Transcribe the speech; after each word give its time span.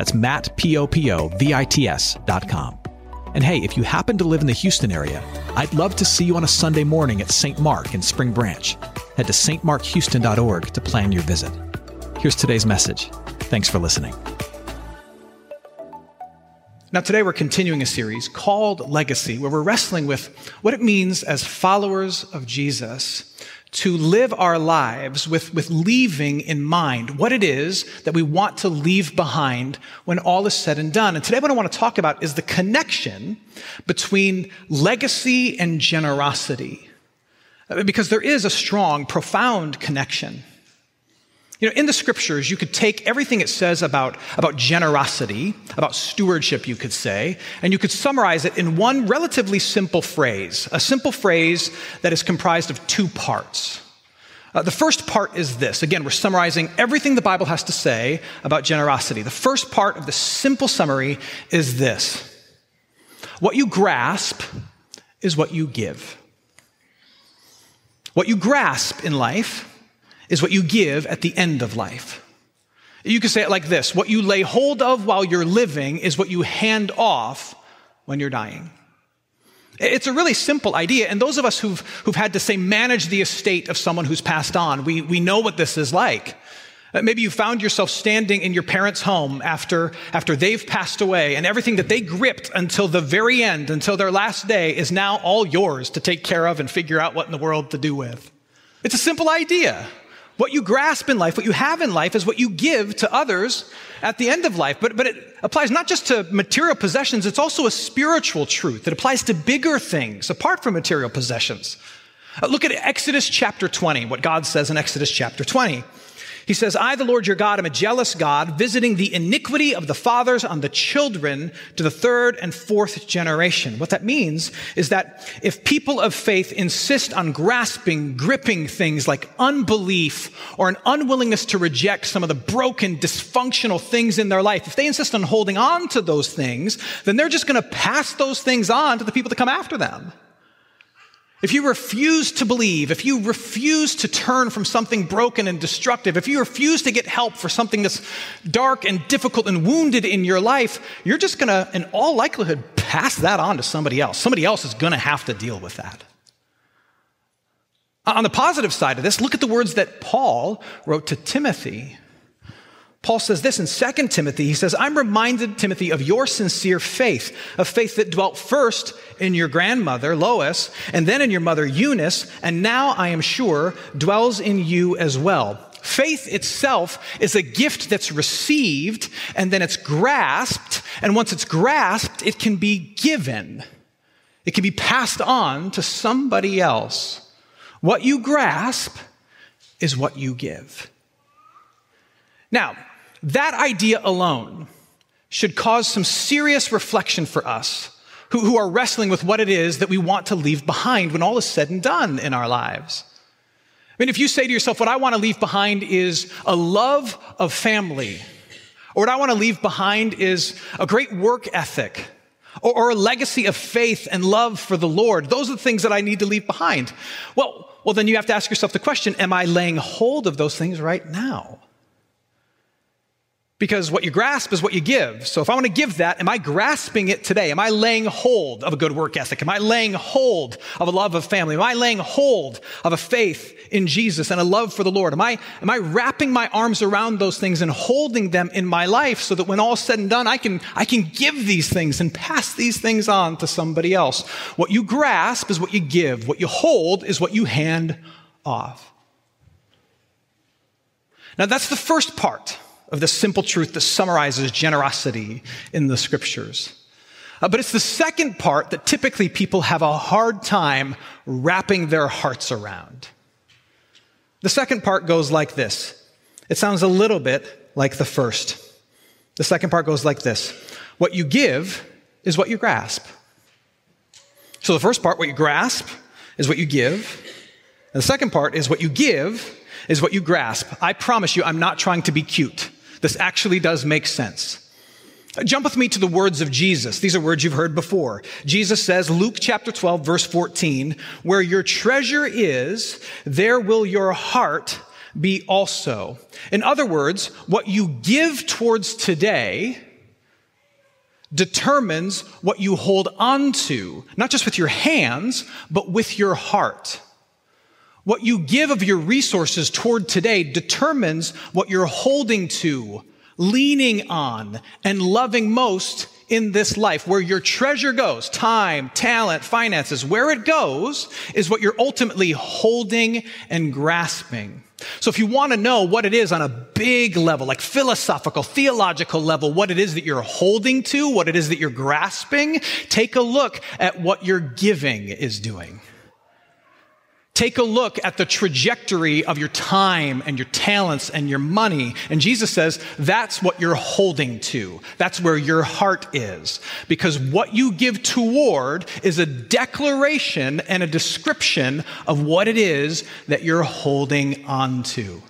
That's 0.00 0.14
Matt, 0.14 0.56
P-O-P-O-V-I-T-S 0.56 2.16
dot 2.24 2.48
com. 2.48 2.78
And 3.34 3.44
hey, 3.44 3.58
if 3.58 3.76
you 3.76 3.82
happen 3.82 4.16
to 4.16 4.24
live 4.24 4.40
in 4.40 4.46
the 4.46 4.54
Houston 4.54 4.90
area, 4.90 5.22
I'd 5.56 5.74
love 5.74 5.94
to 5.96 6.06
see 6.06 6.24
you 6.24 6.36
on 6.36 6.44
a 6.44 6.48
Sunday 6.48 6.84
morning 6.84 7.20
at 7.20 7.30
St. 7.30 7.58
Mark 7.58 7.92
in 7.92 8.00
Spring 8.00 8.32
Branch. 8.32 8.78
Head 9.18 9.26
to 9.26 9.34
stmarkhouston.org 9.34 10.68
to 10.68 10.80
plan 10.80 11.12
your 11.12 11.20
visit. 11.24 11.52
Here's 12.18 12.34
today's 12.34 12.64
message. 12.64 13.10
Thanks 13.50 13.68
for 13.68 13.78
listening. 13.78 14.14
Now, 16.92 17.00
today 17.00 17.22
we're 17.22 17.34
continuing 17.34 17.82
a 17.82 17.86
series 17.86 18.26
called 18.26 18.88
Legacy, 18.88 19.36
where 19.36 19.50
we're 19.50 19.62
wrestling 19.62 20.06
with 20.06 20.34
what 20.62 20.72
it 20.72 20.80
means 20.80 21.22
as 21.22 21.44
followers 21.44 22.24
of 22.32 22.46
Jesus 22.46 23.38
to 23.72 23.96
live 23.96 24.34
our 24.34 24.58
lives 24.58 25.28
with, 25.28 25.54
with 25.54 25.70
leaving 25.70 26.40
in 26.40 26.62
mind 26.62 27.18
what 27.18 27.32
it 27.32 27.44
is 27.44 27.84
that 28.02 28.14
we 28.14 28.22
want 28.22 28.58
to 28.58 28.68
leave 28.68 29.14
behind 29.14 29.76
when 30.04 30.18
all 30.18 30.46
is 30.46 30.54
said 30.54 30.78
and 30.78 30.92
done. 30.92 31.14
And 31.14 31.24
today, 31.24 31.38
what 31.38 31.50
I 31.50 31.54
want 31.54 31.70
to 31.70 31.78
talk 31.78 31.98
about 31.98 32.22
is 32.22 32.34
the 32.34 32.42
connection 32.42 33.36
between 33.86 34.50
legacy 34.68 35.58
and 35.58 35.80
generosity. 35.80 36.88
Uh, 37.68 37.84
because 37.84 38.08
there 38.08 38.20
is 38.20 38.44
a 38.44 38.50
strong, 38.50 39.06
profound 39.06 39.78
connection. 39.78 40.42
You 41.60 41.68
know, 41.68 41.74
in 41.76 41.84
the 41.84 41.92
scriptures, 41.92 42.50
you 42.50 42.56
could 42.56 42.72
take 42.72 43.06
everything 43.06 43.42
it 43.42 43.50
says 43.50 43.82
about, 43.82 44.16
about 44.38 44.56
generosity, 44.56 45.54
about 45.76 45.94
stewardship, 45.94 46.66
you 46.66 46.74
could 46.74 46.92
say, 46.92 47.36
and 47.60 47.70
you 47.70 47.78
could 47.78 47.90
summarize 47.90 48.46
it 48.46 48.56
in 48.56 48.76
one 48.76 49.06
relatively 49.06 49.58
simple 49.58 50.00
phrase, 50.00 50.70
a 50.72 50.80
simple 50.80 51.12
phrase 51.12 51.70
that 52.00 52.14
is 52.14 52.22
comprised 52.22 52.70
of 52.70 52.84
two 52.86 53.08
parts. 53.08 53.82
Uh, 54.54 54.62
the 54.62 54.70
first 54.70 55.06
part 55.06 55.36
is 55.36 55.58
this. 55.58 55.82
Again, 55.82 56.02
we're 56.02 56.10
summarizing 56.10 56.70
everything 56.78 57.14
the 57.14 57.22
Bible 57.22 57.46
has 57.46 57.62
to 57.64 57.72
say 57.72 58.22
about 58.42 58.64
generosity. 58.64 59.20
The 59.20 59.30
first 59.30 59.70
part 59.70 59.98
of 59.98 60.06
the 60.06 60.12
simple 60.12 60.66
summary 60.66 61.18
is 61.50 61.78
this 61.78 62.26
What 63.38 63.54
you 63.54 63.66
grasp 63.66 64.42
is 65.20 65.36
what 65.36 65.52
you 65.52 65.66
give. 65.66 66.16
What 68.14 68.28
you 68.28 68.34
grasp 68.34 69.04
in 69.04 69.12
life 69.12 69.69
is 70.30 70.40
what 70.40 70.52
you 70.52 70.62
give 70.62 71.04
at 71.06 71.20
the 71.20 71.36
end 71.36 71.60
of 71.60 71.76
life. 71.76 72.24
You 73.04 73.20
could 73.20 73.30
say 73.30 73.42
it 73.42 73.50
like 73.50 73.66
this 73.66 73.94
What 73.94 74.08
you 74.08 74.22
lay 74.22 74.40
hold 74.40 74.80
of 74.80 75.04
while 75.04 75.24
you're 75.24 75.44
living 75.44 75.98
is 75.98 76.16
what 76.16 76.30
you 76.30 76.40
hand 76.40 76.90
off 76.96 77.54
when 78.06 78.20
you're 78.20 78.30
dying. 78.30 78.70
It's 79.78 80.06
a 80.06 80.12
really 80.12 80.34
simple 80.34 80.74
idea. 80.74 81.08
And 81.08 81.20
those 81.20 81.38
of 81.38 81.46
us 81.46 81.58
who've, 81.58 81.80
who've 82.04 82.14
had 82.14 82.34
to 82.34 82.40
say 82.40 82.58
manage 82.58 83.08
the 83.08 83.22
estate 83.22 83.70
of 83.70 83.78
someone 83.78 84.04
who's 84.04 84.20
passed 84.20 84.54
on, 84.54 84.84
we, 84.84 85.00
we 85.00 85.20
know 85.20 85.40
what 85.40 85.56
this 85.56 85.78
is 85.78 85.92
like. 85.94 86.36
Uh, 86.92 87.00
maybe 87.00 87.22
you 87.22 87.30
found 87.30 87.62
yourself 87.62 87.88
standing 87.88 88.42
in 88.42 88.52
your 88.52 88.62
parents' 88.62 89.00
home 89.00 89.40
after, 89.42 89.92
after 90.12 90.36
they've 90.36 90.66
passed 90.66 91.00
away, 91.00 91.36
and 91.36 91.46
everything 91.46 91.76
that 91.76 91.88
they 91.88 92.00
gripped 92.00 92.50
until 92.54 92.88
the 92.88 93.00
very 93.00 93.42
end, 93.42 93.70
until 93.70 93.96
their 93.96 94.10
last 94.10 94.48
day, 94.48 94.76
is 94.76 94.92
now 94.92 95.18
all 95.18 95.46
yours 95.46 95.88
to 95.90 96.00
take 96.00 96.24
care 96.24 96.46
of 96.46 96.60
and 96.60 96.70
figure 96.70 97.00
out 97.00 97.14
what 97.14 97.24
in 97.26 97.32
the 97.32 97.38
world 97.38 97.70
to 97.70 97.78
do 97.78 97.94
with. 97.94 98.30
It's 98.82 98.94
a 98.94 98.98
simple 98.98 99.30
idea. 99.30 99.86
What 100.40 100.54
you 100.54 100.62
grasp 100.62 101.10
in 101.10 101.18
life, 101.18 101.36
what 101.36 101.44
you 101.44 101.52
have 101.52 101.82
in 101.82 101.92
life, 101.92 102.14
is 102.14 102.24
what 102.24 102.38
you 102.38 102.48
give 102.48 102.96
to 102.96 103.12
others 103.12 103.70
at 104.00 104.16
the 104.16 104.30
end 104.30 104.46
of 104.46 104.56
life. 104.56 104.78
But, 104.80 104.96
but 104.96 105.06
it 105.06 105.36
applies 105.42 105.70
not 105.70 105.86
just 105.86 106.06
to 106.06 106.22
material 106.30 106.74
possessions, 106.74 107.26
it's 107.26 107.38
also 107.38 107.66
a 107.66 107.70
spiritual 107.70 108.46
truth. 108.46 108.86
It 108.86 108.94
applies 108.94 109.22
to 109.24 109.34
bigger 109.34 109.78
things 109.78 110.30
apart 110.30 110.62
from 110.62 110.72
material 110.72 111.10
possessions. 111.10 111.76
Look 112.48 112.64
at 112.64 112.72
Exodus 112.72 113.28
chapter 113.28 113.68
20, 113.68 114.06
what 114.06 114.22
God 114.22 114.46
says 114.46 114.70
in 114.70 114.78
Exodus 114.78 115.10
chapter 115.10 115.44
20. 115.44 115.84
He 116.46 116.54
says, 116.54 116.74
I, 116.76 116.96
the 116.96 117.04
Lord 117.04 117.26
your 117.26 117.36
God, 117.36 117.58
am 117.58 117.66
a 117.66 117.70
jealous 117.70 118.14
God, 118.14 118.58
visiting 118.58 118.96
the 118.96 119.12
iniquity 119.12 119.74
of 119.74 119.86
the 119.86 119.94
fathers 119.94 120.44
on 120.44 120.60
the 120.60 120.68
children 120.68 121.52
to 121.76 121.82
the 121.82 121.90
third 121.90 122.36
and 122.40 122.54
fourth 122.54 123.06
generation. 123.06 123.78
What 123.78 123.90
that 123.90 124.04
means 124.04 124.50
is 124.76 124.88
that 124.88 125.28
if 125.42 125.64
people 125.64 126.00
of 126.00 126.14
faith 126.14 126.52
insist 126.52 127.12
on 127.12 127.32
grasping, 127.32 128.16
gripping 128.16 128.66
things 128.66 129.06
like 129.06 129.28
unbelief 129.38 130.58
or 130.58 130.68
an 130.68 130.76
unwillingness 130.86 131.46
to 131.46 131.58
reject 131.58 132.06
some 132.06 132.22
of 132.22 132.28
the 132.28 132.34
broken, 132.34 132.96
dysfunctional 132.96 133.80
things 133.80 134.18
in 134.18 134.28
their 134.28 134.42
life, 134.42 134.66
if 134.66 134.76
they 134.76 134.86
insist 134.86 135.14
on 135.14 135.22
holding 135.22 135.56
on 135.56 135.88
to 135.88 136.00
those 136.00 136.32
things, 136.32 136.78
then 137.04 137.16
they're 137.16 137.28
just 137.28 137.46
going 137.46 137.60
to 137.60 137.68
pass 137.68 138.14
those 138.14 138.42
things 138.42 138.70
on 138.70 138.98
to 138.98 139.04
the 139.04 139.12
people 139.12 139.28
that 139.28 139.36
come 139.36 139.48
after 139.48 139.76
them. 139.76 140.12
If 141.42 141.54
you 141.54 141.66
refuse 141.66 142.32
to 142.32 142.44
believe, 142.44 142.90
if 142.90 143.06
you 143.06 143.22
refuse 143.22 143.96
to 143.96 144.08
turn 144.08 144.50
from 144.50 144.66
something 144.66 145.04
broken 145.04 145.48
and 145.48 145.58
destructive, 145.58 146.18
if 146.18 146.28
you 146.28 146.38
refuse 146.38 146.82
to 146.82 146.92
get 146.92 147.06
help 147.06 147.34
for 147.34 147.48
something 147.48 147.82
that's 147.82 148.02
dark 148.48 148.84
and 148.84 149.06
difficult 149.08 149.46
and 149.46 149.66
wounded 149.66 150.04
in 150.04 150.24
your 150.24 150.38
life, 150.38 150.80
you're 151.02 151.16
just 151.16 151.38
going 151.38 151.48
to, 151.48 151.66
in 151.72 151.84
all 151.92 152.14
likelihood, 152.14 152.62
pass 152.76 153.16
that 153.16 153.40
on 153.40 153.56
to 153.56 153.62
somebody 153.62 154.02
else. 154.02 154.18
Somebody 154.18 154.44
else 154.44 154.66
is 154.66 154.74
going 154.74 154.92
to 154.92 154.98
have 154.98 155.24
to 155.24 155.34
deal 155.34 155.58
with 155.58 155.76
that. 155.76 156.04
On 158.06 158.22
the 158.22 158.30
positive 158.30 158.72
side 158.72 158.98
of 158.98 159.04
this, 159.04 159.20
look 159.20 159.32
at 159.32 159.40
the 159.40 159.46
words 159.46 159.74
that 159.74 160.00
Paul 160.00 160.62
wrote 160.84 161.06
to 161.06 161.16
Timothy. 161.16 161.96
Paul 163.02 163.18
says 163.18 163.40
this 163.40 163.58
in 163.58 163.94
2 163.94 164.08
Timothy. 164.08 164.44
He 164.44 164.54
says, 164.54 164.74
I'm 164.78 164.96
reminded, 164.96 165.56
Timothy, 165.56 165.90
of 165.90 166.02
your 166.02 166.26
sincere 166.26 166.78
faith, 166.78 167.34
a 167.56 167.64
faith 167.64 167.96
that 167.96 168.10
dwelt 168.10 168.36
first 168.36 168.92
in 169.18 169.32
your 169.32 169.48
grandmother, 169.48 170.14
Lois, 170.14 170.70
and 170.92 171.06
then 171.06 171.22
in 171.22 171.30
your 171.30 171.40
mother, 171.40 171.64
Eunice, 171.64 172.30
and 172.42 172.62
now 172.62 172.90
I 172.90 173.08
am 173.08 173.22
sure 173.22 173.74
dwells 173.96 174.38
in 174.38 174.58
you 174.58 174.98
as 174.98 175.16
well. 175.16 175.56
Faith 175.80 176.28
itself 176.28 177.18
is 177.20 177.34
a 177.34 177.42
gift 177.42 177.88
that's 177.88 178.12
received 178.12 179.08
and 179.34 179.50
then 179.50 179.62
it's 179.62 179.78
grasped. 179.78 180.82
And 181.00 181.16
once 181.16 181.32
it's 181.32 181.46
grasped, 181.46 182.22
it 182.26 182.38
can 182.38 182.56
be 182.56 182.78
given. 182.78 183.64
It 184.44 184.52
can 184.52 184.62
be 184.62 184.70
passed 184.70 185.22
on 185.22 185.70
to 185.72 185.82
somebody 185.82 186.60
else. 186.60 187.32
What 187.80 188.04
you 188.04 188.20
grasp 188.20 188.98
is 189.80 189.96
what 189.96 190.18
you 190.18 190.34
give. 190.34 190.90
Now, 192.52 192.76
that 193.22 193.54
idea 193.54 194.00
alone 194.02 194.68
should 195.28 195.54
cause 195.54 195.86
some 195.86 196.04
serious 196.04 196.72
reflection 196.72 197.26
for 197.26 197.46
us 197.46 197.96
who, 198.30 198.40
who 198.40 198.56
are 198.56 198.68
wrestling 198.68 199.10
with 199.10 199.24
what 199.24 199.40
it 199.40 199.48
is 199.48 199.78
that 199.78 199.88
we 199.88 199.98
want 199.98 200.26
to 200.26 200.34
leave 200.34 200.66
behind 200.66 201.12
when 201.12 201.22
all 201.22 201.38
is 201.38 201.44
said 201.44 201.70
and 201.70 201.82
done 201.82 202.18
in 202.18 202.34
our 202.34 202.48
lives. 202.48 203.04
I 203.90 204.02
mean, 204.02 204.08
if 204.08 204.18
you 204.18 204.28
say 204.28 204.46
to 204.46 204.52
yourself, 204.52 204.80
what 204.80 204.88
I 204.88 204.96
want 204.96 205.14
to 205.14 205.20
leave 205.20 205.38
behind 205.38 205.82
is 205.82 206.32
a 206.46 206.56
love 206.56 207.18
of 207.38 207.52
family, 207.52 208.20
or 208.94 209.02
what 209.02 209.08
I 209.08 209.16
want 209.16 209.30
to 209.30 209.36
leave 209.36 209.60
behind 209.60 210.14
is 210.14 210.58
a 210.78 210.86
great 210.86 211.12
work 211.12 211.48
ethic, 211.52 212.06
or, 212.62 212.72
or, 212.74 212.90
a 212.90 212.94
legacy 212.94 213.46
of 213.46 213.54
faith 213.54 214.08
and 214.10 214.24
love 214.24 214.58
for 214.58 214.76
the 214.76 214.88
Lord. 214.88 215.30
Those 215.30 215.48
are 215.50 215.52
the 215.52 215.62
things 215.62 215.84
that 215.84 215.92
I 215.92 216.00
need 216.00 216.18
to 216.18 216.26
leave 216.26 216.46
behind. 216.46 216.92
Well, 217.36 217.70
well, 217.84 217.94
then 217.94 218.08
you 218.08 218.16
have 218.16 218.26
to 218.26 218.34
ask 218.34 218.50
yourself 218.50 218.72
the 218.72 218.78
question, 218.78 219.14
am 219.16 219.32
I 219.32 219.44
laying 219.44 219.76
hold 219.76 220.26
of 220.26 220.36
those 220.36 220.56
things 220.56 220.80
right 220.80 221.06
now? 221.06 221.60
Because 223.60 223.90
what 223.90 224.04
you 224.04 224.10
grasp 224.10 224.54
is 224.54 224.62
what 224.62 224.72
you 224.72 224.80
give. 224.80 225.28
So 225.28 225.42
if 225.42 225.50
I 225.50 225.54
want 225.54 225.66
to 225.66 225.72
give 225.72 225.98
that, 225.98 226.18
am 226.18 226.30
I 226.30 226.38
grasping 226.38 227.08
it 227.08 227.22
today? 227.22 227.50
Am 227.50 227.60
I 227.60 227.68
laying 227.68 228.06
hold 228.06 228.64
of 228.64 228.72
a 228.72 228.76
good 228.76 228.92
work 228.92 229.18
ethic? 229.18 229.42
Am 229.42 229.50
I 229.50 229.58
laying 229.58 229.92
hold 229.92 230.56
of 230.80 230.88
a 230.88 230.90
love 230.90 231.14
of 231.14 231.26
family? 231.26 231.56
Am 231.56 231.62
I 231.62 231.74
laying 231.74 231.98
hold 231.98 232.60
of 232.84 232.94
a 232.94 232.96
faith 232.96 233.54
in 233.70 233.86
Jesus 233.86 234.30
and 234.30 234.40
a 234.40 234.44
love 234.44 234.72
for 234.72 234.82
the 234.82 234.90
Lord? 234.90 235.12
Am 235.12 235.20
I, 235.20 235.38
am 235.60 235.68
I 235.68 235.76
wrapping 235.76 236.30
my 236.30 236.48
arms 236.54 236.80
around 236.80 237.18
those 237.18 237.38
things 237.38 237.60
and 237.60 237.70
holding 237.70 238.30
them 238.30 238.48
in 238.54 238.64
my 238.64 238.86
life 238.86 239.20
so 239.20 239.34
that 239.34 239.44
when 239.44 239.60
all's 239.60 239.80
said 239.80 239.98
and 239.98 240.08
done, 240.08 240.26
I 240.26 240.38
can, 240.38 240.62
I 240.74 240.86
can 240.86 241.02
give 241.02 241.46
these 241.46 241.68
things 241.68 242.00
and 242.00 242.14
pass 242.14 242.54
these 242.54 242.80
things 242.80 243.10
on 243.10 243.36
to 243.36 243.46
somebody 243.46 243.92
else? 243.92 244.26
What 244.56 244.70
you 244.70 244.84
grasp 244.84 245.50
is 245.50 245.60
what 245.60 245.74
you 245.74 245.80
give. 245.80 246.26
What 246.26 246.40
you 246.40 246.46
hold 246.46 247.04
is 247.04 247.20
what 247.20 247.34
you 247.34 247.44
hand 247.44 247.98
off. 248.42 248.90
Now 251.36 251.44
that's 251.44 251.68
the 251.68 251.76
first 251.76 252.16
part 252.16 252.58
of 252.90 253.00
the 253.00 253.08
simple 253.08 253.42
truth 253.42 253.72
that 253.74 253.80
summarizes 253.80 254.50
generosity 254.50 255.42
in 255.72 255.86
the 255.86 255.96
scriptures. 255.96 256.76
Uh, 257.42 257.48
but 257.48 257.60
it's 257.60 257.72
the 257.72 257.80
second 257.80 258.38
part 258.38 258.70
that 258.70 258.84
typically 258.86 259.28
people 259.28 259.62
have 259.62 259.82
a 259.82 259.96
hard 259.96 260.42
time 260.42 260.96
wrapping 261.24 261.88
their 261.88 262.08
hearts 262.08 262.52
around. 262.52 263.08
The 264.42 264.48
second 264.48 264.82
part 264.82 265.06
goes 265.06 265.30
like 265.30 265.54
this 265.54 265.96
it 266.48 266.58
sounds 266.58 266.82
a 266.82 266.88
little 266.88 267.20
bit 267.20 267.70
like 267.74 267.96
the 267.96 268.04
first. 268.04 268.58
The 269.36 269.44
second 269.44 269.70
part 269.70 269.86
goes 269.86 270.04
like 270.04 270.22
this 270.22 270.50
What 270.98 271.14
you 271.14 271.24
give 271.24 271.86
is 272.24 272.36
what 272.36 272.48
you 272.48 272.58
grasp. 272.58 273.06
So 274.60 274.74
the 274.74 274.80
first 274.80 275.02
part, 275.02 275.18
what 275.18 275.28
you 275.28 275.34
grasp, 275.34 275.88
is 276.36 276.48
what 276.48 276.58
you 276.58 276.66
give. 276.66 277.22
And 277.94 278.02
the 278.02 278.06
second 278.06 278.30
part 278.30 278.54
is 278.54 278.68
what 278.68 278.82
you 278.82 278.88
give 278.90 279.58
is 279.88 280.02
what 280.02 280.12
you 280.12 280.20
grasp. 280.20 280.68
I 280.82 280.92
promise 280.92 281.34
you, 281.34 281.42
I'm 281.42 281.58
not 281.58 281.78
trying 281.78 282.02
to 282.02 282.12
be 282.12 282.22
cute. 282.22 282.70
This 283.00 283.16
actually 283.18 283.60
does 283.60 283.84
make 283.84 284.06
sense. 284.06 284.66
Jump 285.44 285.64
with 285.64 285.76
me 285.76 285.88
to 285.88 285.98
the 285.98 286.08
words 286.08 286.40
of 286.40 286.50
Jesus. 286.50 286.98
These 286.98 287.14
are 287.14 287.20
words 287.20 287.44
you've 287.44 287.52
heard 287.52 287.74
before. 287.74 288.22
Jesus 288.44 288.82
says, 288.82 289.08
Luke 289.08 289.36
chapter 289.38 289.70
12, 289.70 290.04
verse 290.04 290.26
14, 290.26 290.96
where 291.22 291.40
your 291.40 291.62
treasure 291.62 292.26
is, 292.26 293.00
there 293.24 293.60
will 293.60 293.86
your 293.86 294.12
heart 294.12 294.80
be 295.18 295.44
also. 295.46 296.18
In 296.50 296.62
other 296.62 296.84
words, 296.84 297.28
what 297.46 297.68
you 297.68 297.88
give 298.02 298.46
towards 298.46 298.94
today 298.94 299.78
determines 301.32 302.22
what 302.42 302.58
you 302.58 302.74
hold 302.74 303.08
on 303.16 303.52
to, 303.52 304.04
not 304.16 304.30
just 304.30 304.44
with 304.44 304.58
your 304.58 304.68
hands, 304.68 305.44
but 305.70 305.88
with 305.88 306.18
your 306.18 306.34
heart. 306.34 307.00
What 308.04 308.24
you 308.24 308.38
give 308.38 308.70
of 308.70 308.82
your 308.82 308.96
resources 308.96 309.70
toward 309.70 310.08
today 310.08 310.42
determines 310.42 311.30
what 311.52 311.68
you're 311.68 311.86
holding 311.86 312.48
to, 312.48 313.04
leaning 313.36 314.10
on, 314.10 314.60
and 314.84 315.02
loving 315.02 315.50
most 315.50 316.08
in 316.28 316.52
this 316.52 316.76
life. 316.76 317.06
Where 317.06 317.20
your 317.20 317.40
treasure 317.40 317.92
goes, 317.92 318.30
time, 318.30 318.90
talent, 318.94 319.44
finances, 319.44 320.04
where 320.04 320.30
it 320.30 320.44
goes 320.44 321.08
is 321.34 321.50
what 321.50 321.60
you're 321.60 321.74
ultimately 321.78 322.30
holding 322.30 323.24
and 323.50 323.72
grasping. 323.72 324.62
So 325.00 325.10
if 325.10 325.18
you 325.18 325.26
want 325.26 325.52
to 325.52 325.58
know 325.58 325.82
what 325.82 326.06
it 326.06 326.14
is 326.14 326.32
on 326.32 326.40
a 326.40 326.48
big 326.48 327.16
level, 327.16 327.46
like 327.46 327.60
philosophical, 327.60 328.42
theological 328.42 329.20
level, 329.20 329.52
what 329.52 329.70
it 329.70 329.78
is 329.78 329.92
that 329.94 330.04
you're 330.04 330.22
holding 330.22 330.82
to, 330.84 331.10
what 331.10 331.28
it 331.28 331.36
is 331.36 331.50
that 331.50 331.58
you're 331.58 331.68
grasping, 331.68 332.60
take 332.88 333.16
a 333.16 333.20
look 333.20 333.60
at 333.78 334.00
what 334.00 334.24
your 334.24 334.40
giving 334.40 335.08
is 335.08 335.38
doing. 335.38 335.80
Take 337.34 337.58
a 337.58 337.62
look 337.62 337.98
at 338.04 338.16
the 338.16 338.26
trajectory 338.26 339.24
of 339.24 339.38
your 339.38 339.48
time 339.48 340.22
and 340.26 340.38
your 340.38 340.48
talents 340.48 341.08
and 341.08 341.30
your 341.30 341.38
money. 341.38 341.94
And 342.10 342.20
Jesus 342.20 342.50
says 342.50 342.78
that's 342.98 343.42
what 343.42 343.60
you're 343.60 343.74
holding 343.74 344.40
to. 344.40 344.80
That's 344.98 345.20
where 345.20 345.36
your 345.36 345.62
heart 345.62 346.14
is. 346.14 346.60
Because 346.88 347.18
what 347.18 347.54
you 347.54 347.72
give 347.72 348.02
toward 348.02 348.84
is 349.02 349.18
a 349.18 349.26
declaration 349.26 350.60
and 350.60 350.82
a 350.82 350.86
description 350.86 351.84
of 352.06 352.22
what 352.22 352.46
it 352.46 352.58
is 352.58 353.04
that 353.28 353.42
you're 353.42 353.62
holding 353.62 354.44
on 354.44 354.82
to. 354.82 355.22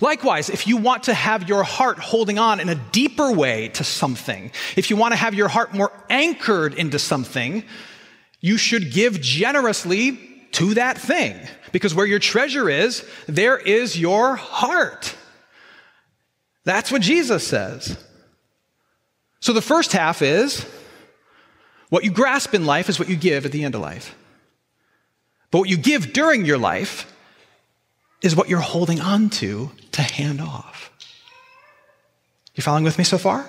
Likewise, 0.00 0.50
if 0.50 0.66
you 0.66 0.76
want 0.76 1.04
to 1.04 1.14
have 1.14 1.48
your 1.48 1.62
heart 1.62 1.98
holding 1.98 2.38
on 2.38 2.60
in 2.60 2.68
a 2.68 2.74
deeper 2.74 3.32
way 3.32 3.68
to 3.68 3.84
something, 3.84 4.50
if 4.76 4.88
you 4.88 4.96
want 4.96 5.12
to 5.12 5.16
have 5.16 5.34
your 5.34 5.48
heart 5.48 5.74
more 5.74 5.92
anchored 6.08 6.74
into 6.74 6.98
something, 6.98 7.64
you 8.40 8.56
should 8.56 8.92
give 8.92 9.20
generously 9.20 10.33
to 10.54 10.74
that 10.74 10.98
thing. 10.98 11.36
Because 11.72 11.94
where 11.94 12.06
your 12.06 12.18
treasure 12.18 12.68
is, 12.68 13.06
there 13.26 13.58
is 13.58 13.98
your 13.98 14.36
heart. 14.36 15.14
That's 16.64 16.90
what 16.90 17.02
Jesus 17.02 17.46
says. 17.46 17.96
So 19.40 19.52
the 19.52 19.62
first 19.62 19.92
half 19.92 20.22
is 20.22 20.64
what 21.90 22.04
you 22.04 22.10
grasp 22.10 22.54
in 22.54 22.64
life 22.64 22.88
is 22.88 22.98
what 22.98 23.08
you 23.08 23.16
give 23.16 23.44
at 23.44 23.52
the 23.52 23.64
end 23.64 23.74
of 23.74 23.80
life. 23.80 24.16
But 25.50 25.58
what 25.58 25.68
you 25.68 25.76
give 25.76 26.12
during 26.12 26.44
your 26.44 26.58
life 26.58 27.12
is 28.22 28.34
what 28.34 28.48
you're 28.48 28.60
holding 28.60 29.00
on 29.00 29.30
to 29.30 29.70
to 29.92 30.02
hand 30.02 30.40
off. 30.40 30.90
You 32.54 32.62
following 32.62 32.84
with 32.84 32.98
me 32.98 33.04
so 33.04 33.18
far? 33.18 33.48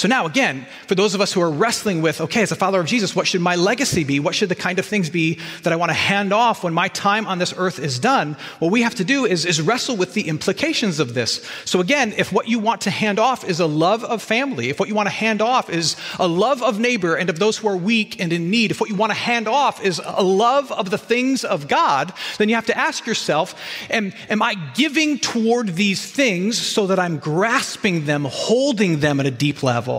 So 0.00 0.08
now, 0.08 0.24
again, 0.24 0.66
for 0.86 0.94
those 0.94 1.14
of 1.14 1.20
us 1.20 1.30
who 1.30 1.42
are 1.42 1.50
wrestling 1.50 2.00
with, 2.00 2.22
okay, 2.22 2.40
as 2.40 2.50
a 2.50 2.56
follower 2.56 2.80
of 2.80 2.86
Jesus, 2.86 3.14
what 3.14 3.26
should 3.26 3.42
my 3.42 3.56
legacy 3.56 4.02
be? 4.02 4.18
What 4.18 4.34
should 4.34 4.48
the 4.48 4.54
kind 4.54 4.78
of 4.78 4.86
things 4.86 5.10
be 5.10 5.38
that 5.62 5.74
I 5.74 5.76
want 5.76 5.90
to 5.90 5.94
hand 5.94 6.32
off 6.32 6.64
when 6.64 6.72
my 6.72 6.88
time 6.88 7.26
on 7.26 7.36
this 7.36 7.52
earth 7.54 7.78
is 7.78 7.98
done? 7.98 8.38
What 8.60 8.72
we 8.72 8.80
have 8.80 8.94
to 8.94 9.04
do 9.04 9.26
is, 9.26 9.44
is 9.44 9.60
wrestle 9.60 9.98
with 9.98 10.14
the 10.14 10.26
implications 10.26 11.00
of 11.00 11.12
this. 11.12 11.46
So 11.66 11.80
again, 11.80 12.14
if 12.16 12.32
what 12.32 12.48
you 12.48 12.58
want 12.58 12.80
to 12.82 12.90
hand 12.90 13.18
off 13.18 13.44
is 13.44 13.60
a 13.60 13.66
love 13.66 14.02
of 14.02 14.22
family, 14.22 14.70
if 14.70 14.80
what 14.80 14.88
you 14.88 14.94
want 14.94 15.08
to 15.08 15.14
hand 15.14 15.42
off 15.42 15.68
is 15.68 15.96
a 16.18 16.26
love 16.26 16.62
of 16.62 16.80
neighbor 16.80 17.14
and 17.14 17.28
of 17.28 17.38
those 17.38 17.58
who 17.58 17.68
are 17.68 17.76
weak 17.76 18.18
and 18.22 18.32
in 18.32 18.48
need, 18.48 18.70
if 18.70 18.80
what 18.80 18.88
you 18.88 18.96
want 18.96 19.10
to 19.10 19.18
hand 19.18 19.48
off 19.48 19.84
is 19.84 20.00
a 20.02 20.22
love 20.22 20.72
of 20.72 20.88
the 20.88 20.96
things 20.96 21.44
of 21.44 21.68
God, 21.68 22.10
then 22.38 22.48
you 22.48 22.54
have 22.54 22.64
to 22.64 22.78
ask 22.78 23.04
yourself, 23.04 23.54
am, 23.90 24.14
am 24.30 24.40
I 24.40 24.54
giving 24.74 25.18
toward 25.18 25.74
these 25.74 26.10
things 26.10 26.58
so 26.58 26.86
that 26.86 26.98
I'm 26.98 27.18
grasping 27.18 28.06
them, 28.06 28.26
holding 28.26 29.00
them 29.00 29.20
at 29.20 29.26
a 29.26 29.30
deep 29.30 29.62
level? 29.62 29.89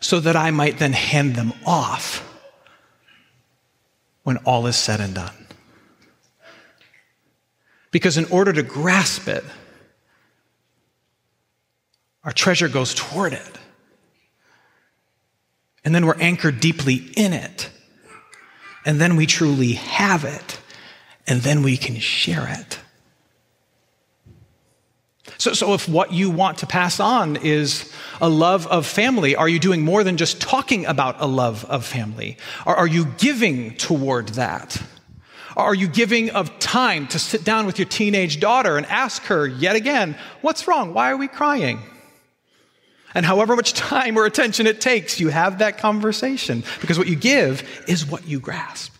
So 0.00 0.20
that 0.20 0.36
I 0.36 0.50
might 0.50 0.78
then 0.78 0.92
hand 0.92 1.34
them 1.34 1.52
off 1.66 2.26
when 4.22 4.38
all 4.38 4.66
is 4.66 4.76
said 4.76 5.00
and 5.00 5.14
done. 5.14 5.46
Because 7.90 8.16
in 8.16 8.24
order 8.26 8.52
to 8.52 8.62
grasp 8.62 9.28
it, 9.28 9.44
our 12.24 12.32
treasure 12.32 12.68
goes 12.68 12.94
toward 12.94 13.32
it. 13.32 13.58
And 15.84 15.94
then 15.94 16.04
we're 16.06 16.18
anchored 16.18 16.60
deeply 16.60 16.96
in 17.16 17.32
it. 17.32 17.70
And 18.84 19.00
then 19.00 19.16
we 19.16 19.26
truly 19.26 19.72
have 19.72 20.24
it. 20.24 20.60
And 21.26 21.40
then 21.42 21.62
we 21.62 21.76
can 21.76 21.96
share 21.96 22.46
it. 22.48 22.79
So, 25.40 25.54
so 25.54 25.72
if 25.72 25.88
what 25.88 26.12
you 26.12 26.28
want 26.28 26.58
to 26.58 26.66
pass 26.66 27.00
on 27.00 27.36
is 27.36 27.90
a 28.20 28.28
love 28.28 28.66
of 28.66 28.86
family, 28.86 29.34
are 29.36 29.48
you 29.48 29.58
doing 29.58 29.80
more 29.80 30.04
than 30.04 30.18
just 30.18 30.38
talking 30.38 30.84
about 30.84 31.16
a 31.18 31.26
love 31.26 31.64
of 31.64 31.86
family? 31.86 32.36
Are 32.66 32.86
you 32.86 33.06
giving 33.16 33.74
toward 33.76 34.28
that? 34.30 34.82
Are 35.56 35.74
you 35.74 35.88
giving 35.88 36.28
of 36.28 36.58
time 36.58 37.06
to 37.08 37.18
sit 37.18 37.42
down 37.42 37.64
with 37.64 37.78
your 37.78 37.88
teenage 37.88 38.38
daughter 38.38 38.76
and 38.76 38.84
ask 38.84 39.22
her 39.24 39.46
yet 39.46 39.76
again, 39.76 40.14
what's 40.42 40.68
wrong? 40.68 40.92
Why 40.92 41.10
are 41.10 41.16
we 41.16 41.26
crying? 41.26 41.80
And 43.14 43.24
however 43.24 43.56
much 43.56 43.72
time 43.72 44.18
or 44.18 44.26
attention 44.26 44.66
it 44.66 44.82
takes, 44.82 45.20
you 45.20 45.28
have 45.28 45.60
that 45.60 45.78
conversation 45.78 46.64
because 46.82 46.98
what 46.98 47.08
you 47.08 47.16
give 47.16 47.66
is 47.88 48.04
what 48.04 48.28
you 48.28 48.40
grasp. 48.40 48.92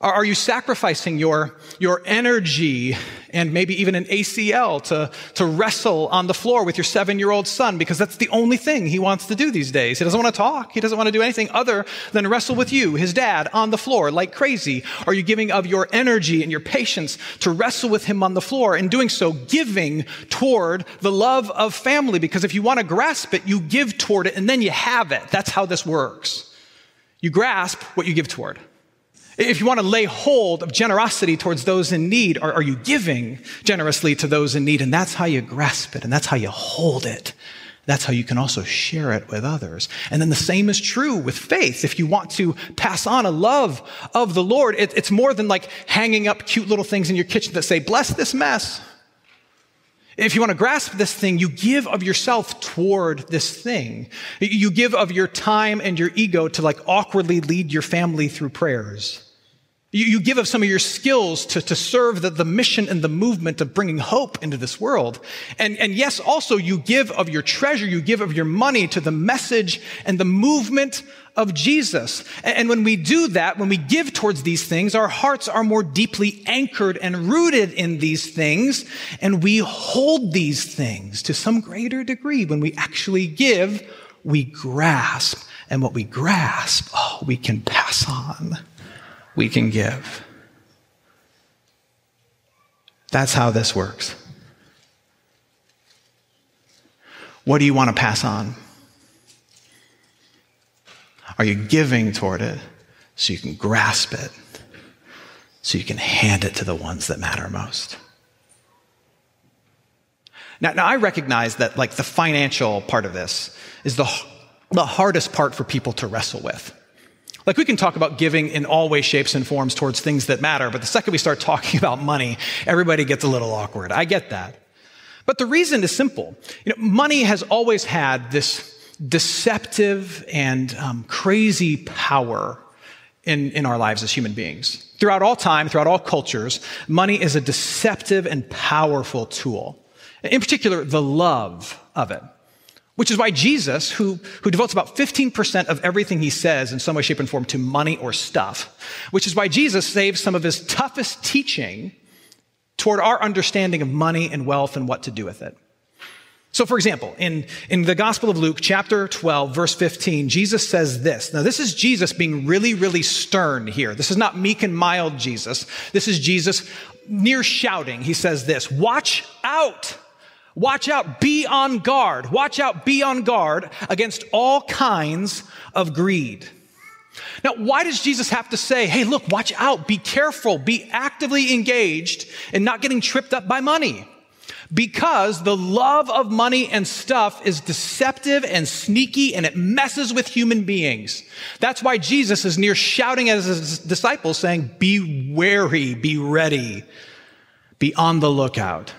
Are 0.00 0.24
you 0.24 0.36
sacrificing 0.36 1.18
your, 1.18 1.56
your 1.80 2.02
energy 2.04 2.96
and 3.30 3.52
maybe 3.52 3.80
even 3.82 3.96
an 3.96 4.04
ACL 4.04 4.80
to, 4.84 5.10
to 5.34 5.44
wrestle 5.44 6.06
on 6.08 6.28
the 6.28 6.34
floor 6.34 6.64
with 6.64 6.78
your 6.78 6.84
seven 6.84 7.18
year 7.18 7.32
old 7.32 7.48
son 7.48 7.78
because 7.78 7.98
that's 7.98 8.16
the 8.16 8.28
only 8.28 8.58
thing 8.58 8.86
he 8.86 9.00
wants 9.00 9.26
to 9.26 9.34
do 9.34 9.50
these 9.50 9.72
days? 9.72 9.98
He 9.98 10.04
doesn't 10.04 10.22
want 10.22 10.32
to 10.32 10.38
talk. 10.38 10.70
He 10.70 10.78
doesn't 10.78 10.96
want 10.96 11.08
to 11.08 11.12
do 11.12 11.20
anything 11.20 11.50
other 11.50 11.84
than 12.12 12.28
wrestle 12.28 12.54
with 12.54 12.72
you, 12.72 12.94
his 12.94 13.12
dad, 13.12 13.48
on 13.52 13.70
the 13.70 13.78
floor 13.78 14.12
like 14.12 14.32
crazy. 14.32 14.84
Are 15.04 15.12
you 15.12 15.24
giving 15.24 15.50
of 15.50 15.66
your 15.66 15.88
energy 15.92 16.44
and 16.44 16.52
your 16.52 16.60
patience 16.60 17.18
to 17.40 17.50
wrestle 17.50 17.90
with 17.90 18.04
him 18.04 18.22
on 18.22 18.34
the 18.34 18.40
floor 18.40 18.76
and 18.76 18.88
doing 18.88 19.08
so, 19.08 19.32
giving 19.32 20.04
toward 20.30 20.84
the 21.00 21.10
love 21.10 21.50
of 21.50 21.74
family? 21.74 22.20
Because 22.20 22.44
if 22.44 22.54
you 22.54 22.62
want 22.62 22.78
to 22.78 22.84
grasp 22.84 23.34
it, 23.34 23.48
you 23.48 23.58
give 23.58 23.98
toward 23.98 24.28
it 24.28 24.36
and 24.36 24.48
then 24.48 24.62
you 24.62 24.70
have 24.70 25.10
it. 25.10 25.26
That's 25.32 25.50
how 25.50 25.66
this 25.66 25.84
works. 25.84 26.54
You 27.20 27.30
grasp 27.30 27.82
what 27.96 28.06
you 28.06 28.14
give 28.14 28.28
toward. 28.28 28.60
If 29.38 29.60
you 29.60 29.66
want 29.66 29.78
to 29.78 29.86
lay 29.86 30.04
hold 30.04 30.64
of 30.64 30.72
generosity 30.72 31.36
towards 31.36 31.64
those 31.64 31.92
in 31.92 32.08
need, 32.08 32.38
are, 32.38 32.52
are 32.52 32.62
you 32.62 32.74
giving 32.74 33.38
generously 33.62 34.16
to 34.16 34.26
those 34.26 34.56
in 34.56 34.64
need? 34.64 34.82
And 34.82 34.92
that's 34.92 35.14
how 35.14 35.26
you 35.26 35.40
grasp 35.40 35.94
it 35.94 36.02
and 36.02 36.12
that's 36.12 36.26
how 36.26 36.36
you 36.36 36.50
hold 36.50 37.06
it. 37.06 37.34
That's 37.86 38.04
how 38.04 38.12
you 38.12 38.24
can 38.24 38.36
also 38.36 38.64
share 38.64 39.12
it 39.12 39.28
with 39.28 39.44
others. 39.44 39.88
And 40.10 40.20
then 40.20 40.28
the 40.28 40.36
same 40.36 40.68
is 40.68 40.78
true 40.78 41.16
with 41.16 41.38
faith. 41.38 41.84
If 41.84 41.98
you 42.00 42.06
want 42.06 42.30
to 42.32 42.54
pass 42.76 43.06
on 43.06 43.24
a 43.24 43.30
love 43.30 43.80
of 44.12 44.34
the 44.34 44.42
Lord, 44.42 44.74
it, 44.76 44.92
it's 44.94 45.10
more 45.10 45.32
than 45.32 45.46
like 45.46 45.70
hanging 45.86 46.26
up 46.26 46.44
cute 46.44 46.68
little 46.68 46.84
things 46.84 47.08
in 47.08 47.16
your 47.16 47.24
kitchen 47.24 47.54
that 47.54 47.62
say, 47.62 47.78
bless 47.78 48.10
this 48.10 48.34
mess. 48.34 48.82
If 50.18 50.34
you 50.34 50.40
want 50.40 50.50
to 50.50 50.58
grasp 50.58 50.94
this 50.94 51.14
thing, 51.14 51.38
you 51.38 51.48
give 51.48 51.86
of 51.86 52.02
yourself 52.02 52.58
toward 52.60 53.20
this 53.28 53.56
thing. 53.56 54.10
You 54.40 54.72
give 54.72 54.94
of 54.96 55.12
your 55.12 55.28
time 55.28 55.80
and 55.80 55.96
your 55.96 56.10
ego 56.16 56.48
to 56.48 56.60
like 56.60 56.80
awkwardly 56.88 57.40
lead 57.40 57.72
your 57.72 57.82
family 57.82 58.26
through 58.26 58.48
prayers. 58.48 59.27
You, 59.90 60.04
you 60.04 60.20
give 60.20 60.36
of 60.36 60.46
some 60.46 60.62
of 60.62 60.68
your 60.68 60.78
skills 60.78 61.46
to, 61.46 61.62
to 61.62 61.74
serve 61.74 62.20
the, 62.20 62.28
the 62.28 62.44
mission 62.44 62.90
and 62.90 63.00
the 63.00 63.08
movement 63.08 63.62
of 63.62 63.72
bringing 63.72 63.96
hope 63.96 64.42
into 64.42 64.58
this 64.58 64.78
world. 64.78 65.18
And, 65.58 65.78
and 65.78 65.94
yes, 65.94 66.20
also 66.20 66.58
you 66.58 66.76
give 66.76 67.10
of 67.10 67.30
your 67.30 67.40
treasure, 67.40 67.86
you 67.86 68.02
give 68.02 68.20
of 68.20 68.34
your 68.34 68.44
money 68.44 68.86
to 68.88 69.00
the 69.00 69.10
message 69.10 69.80
and 70.04 70.20
the 70.20 70.26
movement 70.26 71.02
of 71.36 71.54
Jesus. 71.54 72.22
And, 72.44 72.68
when 72.68 72.84
we 72.84 72.96
do 72.96 73.28
that, 73.28 73.56
when 73.56 73.70
we 73.70 73.78
give 73.78 74.12
towards 74.12 74.42
these 74.42 74.66
things, 74.66 74.94
our 74.94 75.08
hearts 75.08 75.48
are 75.48 75.64
more 75.64 75.82
deeply 75.82 76.42
anchored 76.44 76.98
and 76.98 77.30
rooted 77.30 77.72
in 77.72 77.98
these 77.98 78.34
things. 78.34 78.84
And 79.22 79.42
we 79.42 79.58
hold 79.58 80.34
these 80.34 80.74
things 80.74 81.22
to 81.22 81.32
some 81.32 81.60
greater 81.60 82.04
degree. 82.04 82.44
When 82.44 82.60
we 82.60 82.74
actually 82.74 83.26
give, 83.26 83.82
we 84.22 84.44
grasp. 84.44 85.48
And 85.70 85.80
what 85.82 85.94
we 85.94 86.04
grasp, 86.04 86.90
oh, 86.94 87.20
we 87.26 87.38
can 87.38 87.62
pass 87.62 88.06
on 88.06 88.58
we 89.38 89.48
can 89.48 89.70
give. 89.70 90.24
That's 93.12 93.32
how 93.32 93.52
this 93.52 93.74
works. 93.74 94.16
What 97.44 97.58
do 97.58 97.64
you 97.64 97.72
want 97.72 97.88
to 97.88 97.94
pass 97.94 98.24
on? 98.24 98.54
Are 101.38 101.44
you 101.44 101.54
giving 101.54 102.10
toward 102.10 102.42
it 102.42 102.58
so 103.14 103.32
you 103.32 103.38
can 103.38 103.54
grasp 103.54 104.12
it, 104.12 104.32
so 105.62 105.78
you 105.78 105.84
can 105.84 105.98
hand 105.98 106.42
it 106.42 106.56
to 106.56 106.64
the 106.64 106.74
ones 106.74 107.06
that 107.06 107.20
matter 107.20 107.48
most? 107.48 107.96
Now, 110.60 110.72
now 110.72 110.84
I 110.84 110.96
recognize 110.96 111.56
that 111.56 111.78
like 111.78 111.92
the 111.92 112.02
financial 112.02 112.80
part 112.80 113.06
of 113.06 113.12
this 113.12 113.56
is 113.84 113.94
the, 113.94 114.10
the 114.72 114.84
hardest 114.84 115.32
part 115.32 115.54
for 115.54 115.62
people 115.62 115.92
to 115.92 116.08
wrestle 116.08 116.40
with. 116.40 116.74
Like 117.46 117.56
we 117.56 117.64
can 117.64 117.76
talk 117.76 117.96
about 117.96 118.18
giving 118.18 118.48
in 118.48 118.66
all 118.66 118.88
ways, 118.88 119.04
shapes, 119.04 119.34
and 119.34 119.46
forms 119.46 119.74
towards 119.74 120.00
things 120.00 120.26
that 120.26 120.40
matter, 120.40 120.70
but 120.70 120.80
the 120.80 120.86
second 120.86 121.12
we 121.12 121.18
start 121.18 121.40
talking 121.52 121.78
about 121.78 122.00
money, 122.00 122.38
everybody 122.66 123.04
gets 123.04 123.24
a 123.24 123.28
little 123.28 123.52
awkward. 123.52 123.92
I 123.92 124.04
get 124.04 124.30
that. 124.30 124.56
But 125.26 125.38
the 125.38 125.46
reason 125.46 125.84
is 125.84 125.94
simple. 125.94 126.36
You 126.64 126.72
know, 126.74 126.82
money 126.82 127.22
has 127.22 127.42
always 127.42 127.84
had 127.84 128.30
this 128.30 128.74
deceptive 129.06 130.24
and 130.32 130.74
um, 130.76 131.04
crazy 131.06 131.76
power 131.76 132.58
in, 133.24 133.50
in 133.52 133.66
our 133.66 133.76
lives 133.76 134.02
as 134.02 134.10
human 134.10 134.32
beings. 134.32 134.76
Throughout 134.98 135.22
all 135.22 135.36
time, 135.36 135.68
throughout 135.68 135.86
all 135.86 135.98
cultures, 135.98 136.60
money 136.88 137.20
is 137.20 137.36
a 137.36 137.40
deceptive 137.40 138.26
and 138.26 138.48
powerful 138.48 139.26
tool. 139.26 139.84
In 140.24 140.40
particular, 140.40 140.82
the 140.82 141.02
love 141.02 141.78
of 141.94 142.10
it. 142.10 142.22
Which 142.98 143.12
is 143.12 143.16
why 143.16 143.30
Jesus, 143.30 143.92
who, 143.92 144.18
who 144.42 144.50
devotes 144.50 144.72
about 144.72 144.96
15% 144.96 145.66
of 145.66 145.84
everything 145.84 146.20
he 146.20 146.30
says 146.30 146.72
in 146.72 146.80
some 146.80 146.96
way, 146.96 147.02
shape, 147.02 147.20
and 147.20 147.30
form 147.30 147.44
to 147.44 147.56
money 147.56 147.96
or 147.98 148.12
stuff, 148.12 148.76
which 149.12 149.24
is 149.24 149.36
why 149.36 149.46
Jesus 149.46 149.86
saves 149.86 150.20
some 150.20 150.34
of 150.34 150.42
his 150.42 150.66
toughest 150.66 151.22
teaching 151.22 151.92
toward 152.76 152.98
our 152.98 153.22
understanding 153.22 153.82
of 153.82 153.88
money 153.88 154.28
and 154.32 154.46
wealth 154.46 154.76
and 154.76 154.88
what 154.88 155.04
to 155.04 155.12
do 155.12 155.24
with 155.24 155.42
it. 155.42 155.56
So, 156.50 156.66
for 156.66 156.76
example, 156.76 157.14
in, 157.18 157.46
in 157.70 157.82
the 157.82 157.94
Gospel 157.94 158.30
of 158.30 158.36
Luke, 158.36 158.58
chapter 158.60 159.06
12, 159.06 159.54
verse 159.54 159.76
15, 159.76 160.28
Jesus 160.28 160.68
says 160.68 161.04
this. 161.04 161.32
Now, 161.32 161.44
this 161.44 161.60
is 161.60 161.76
Jesus 161.76 162.12
being 162.12 162.46
really, 162.46 162.74
really 162.74 163.02
stern 163.02 163.68
here. 163.68 163.94
This 163.94 164.10
is 164.10 164.16
not 164.16 164.36
meek 164.36 164.64
and 164.64 164.76
mild 164.76 165.18
Jesus. 165.18 165.66
This 165.92 166.08
is 166.08 166.18
Jesus 166.18 166.68
near 167.06 167.44
shouting. 167.44 168.02
He 168.02 168.12
says 168.12 168.44
this 168.44 168.72
Watch 168.72 169.24
out! 169.44 169.96
Watch 170.58 170.88
out, 170.88 171.20
be 171.20 171.46
on 171.46 171.78
guard. 171.78 172.30
Watch 172.32 172.58
out, 172.58 172.84
be 172.84 173.00
on 173.00 173.22
guard 173.22 173.70
against 173.88 174.24
all 174.32 174.62
kinds 174.62 175.44
of 175.72 175.94
greed. 175.94 176.48
Now, 177.44 177.54
why 177.54 177.84
does 177.84 178.02
Jesus 178.02 178.30
have 178.30 178.48
to 178.48 178.56
say, 178.56 178.86
hey, 178.86 179.04
look, 179.04 179.28
watch 179.28 179.52
out, 179.56 179.86
be 179.86 179.98
careful, 179.98 180.58
be 180.58 180.88
actively 180.90 181.54
engaged 181.54 182.28
in 182.52 182.64
not 182.64 182.82
getting 182.82 183.00
tripped 183.00 183.32
up 183.32 183.46
by 183.46 183.60
money? 183.60 184.08
Because 184.74 185.44
the 185.44 185.56
love 185.56 186.10
of 186.10 186.32
money 186.32 186.68
and 186.68 186.88
stuff 186.88 187.46
is 187.46 187.60
deceptive 187.60 188.44
and 188.44 188.66
sneaky 188.66 189.36
and 189.36 189.46
it 189.46 189.54
messes 189.54 190.12
with 190.12 190.26
human 190.26 190.64
beings. 190.64 191.22
That's 191.60 191.84
why 191.84 191.98
Jesus 191.98 192.44
is 192.44 192.58
near 192.58 192.74
shouting 192.74 193.30
at 193.30 193.36
his 193.36 193.78
disciples 193.78 194.38
saying, 194.38 194.72
be 194.80 195.32
wary, 195.32 195.94
be 195.94 196.18
ready, 196.18 196.82
be 197.78 197.94
on 197.94 198.18
the 198.18 198.30
lookout. 198.30 198.92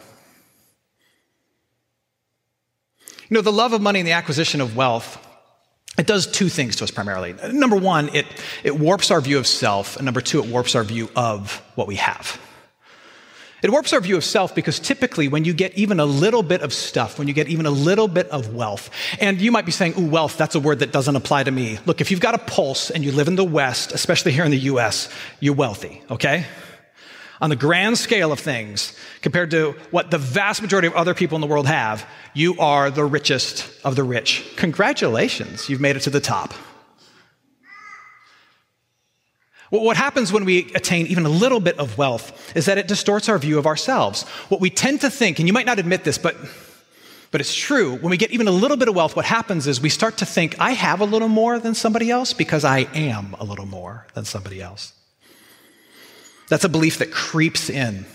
You 3.29 3.35
know, 3.35 3.41
the 3.41 3.51
love 3.51 3.73
of 3.73 3.81
money 3.81 3.99
and 3.99 4.07
the 4.07 4.13
acquisition 4.13 4.59
of 4.59 4.75
wealth, 4.75 5.25
it 5.97 6.07
does 6.07 6.25
two 6.25 6.49
things 6.49 6.77
to 6.77 6.83
us 6.83 6.91
primarily. 6.91 7.35
Number 7.51 7.75
one, 7.75 8.09
it, 8.15 8.25
it 8.63 8.79
warps 8.79 9.11
our 9.11 9.21
view 9.21 9.37
of 9.37 9.45
self. 9.45 9.97
And 9.97 10.05
number 10.05 10.21
two, 10.21 10.43
it 10.43 10.49
warps 10.49 10.73
our 10.75 10.83
view 10.83 11.09
of 11.15 11.61
what 11.75 11.87
we 11.87 11.95
have. 11.95 12.39
It 13.61 13.69
warps 13.69 13.91
our 13.91 13.99
view 13.99 14.15
of 14.15 14.23
self 14.23 14.55
because 14.55 14.79
typically 14.79 15.27
when 15.27 15.43
you 15.43 15.53
get 15.53 15.77
even 15.77 15.99
a 15.99 16.05
little 16.05 16.43
bit 16.43 16.61
of 16.61 16.73
stuff, 16.73 17.19
when 17.19 17.27
you 17.27 17.33
get 17.33 17.49
even 17.49 17.65
a 17.65 17.71
little 17.71 18.07
bit 18.07 18.27
of 18.29 18.55
wealth, 18.55 18.89
and 19.19 19.41
you 19.41 19.51
might 19.51 19.65
be 19.65 19.73
saying, 19.73 19.95
ooh, 19.99 20.09
wealth, 20.09 20.37
that's 20.37 20.55
a 20.55 20.59
word 20.59 20.79
that 20.79 20.93
doesn't 20.93 21.15
apply 21.15 21.43
to 21.43 21.51
me. 21.51 21.77
Look, 21.85 21.99
if 21.99 22.09
you've 22.09 22.21
got 22.21 22.35
a 22.35 22.37
pulse 22.37 22.89
and 22.89 23.03
you 23.03 23.11
live 23.11 23.27
in 23.27 23.35
the 23.35 23.43
West, 23.43 23.91
especially 23.91 24.31
here 24.31 24.45
in 24.45 24.51
the 24.51 24.59
US, 24.59 25.09
you're 25.41 25.55
wealthy, 25.55 26.01
okay? 26.09 26.45
On 27.41 27.49
the 27.49 27.55
grand 27.55 27.97
scale 27.97 28.31
of 28.31 28.39
things, 28.39 28.97
compared 29.21 29.51
to 29.51 29.71
what 29.91 30.11
the 30.11 30.17
vast 30.17 30.61
majority 30.61 30.87
of 30.87 30.95
other 30.95 31.13
people 31.13 31.35
in 31.35 31.41
the 31.41 31.47
world 31.47 31.67
have, 31.67 32.05
you 32.33 32.59
are 32.59 32.91
the 32.91 33.05
richest 33.05 33.65
of 33.85 33.95
the 33.95 34.03
rich. 34.03 34.45
Congratulations, 34.57 35.69
you've 35.69 35.79
made 35.79 35.95
it 35.95 36.01
to 36.01 36.09
the 36.09 36.19
top. 36.19 36.53
What 39.69 39.97
happens 39.97 40.33
when 40.33 40.45
we 40.45 40.71
attain 40.73 41.05
even 41.07 41.25
a 41.25 41.29
little 41.29 41.59
bit 41.59 41.77
of 41.77 41.97
wealth 41.97 42.55
is 42.55 42.65
that 42.65 42.79
it 42.79 42.87
distorts 42.87 43.29
our 43.29 43.37
view 43.37 43.59
of 43.59 43.67
ourselves. 43.67 44.23
What 44.49 44.59
we 44.59 44.71
tend 44.71 45.01
to 45.01 45.11
think, 45.11 45.37
and 45.39 45.47
you 45.47 45.53
might 45.53 45.67
not 45.67 45.77
admit 45.77 46.03
this, 46.03 46.17
but, 46.17 46.35
but 47.29 47.39
it's 47.39 47.53
true, 47.53 47.95
when 47.97 48.09
we 48.09 48.17
get 48.17 48.31
even 48.31 48.47
a 48.47 48.51
little 48.51 48.77
bit 48.77 48.89
of 48.89 48.95
wealth, 48.95 49.15
what 49.15 49.25
happens 49.25 49.67
is 49.67 49.79
we 49.79 49.89
start 49.89 50.17
to 50.17 50.25
think, 50.25 50.59
I 50.59 50.71
have 50.71 51.01
a 51.01 51.05
little 51.05 51.27
more 51.27 51.59
than 51.59 51.75
somebody 51.75 52.09
else 52.09 52.33
because 52.33 52.65
I 52.65 52.79
am 52.95 53.35
a 53.39 53.43
little 53.43 53.67
more 53.67 54.07
than 54.15 54.25
somebody 54.25 54.59
else. 54.59 54.93
That's 56.49 56.63
a 56.63 56.69
belief 56.69 56.97
that 56.97 57.11
creeps 57.11 57.69
in. 57.69 58.05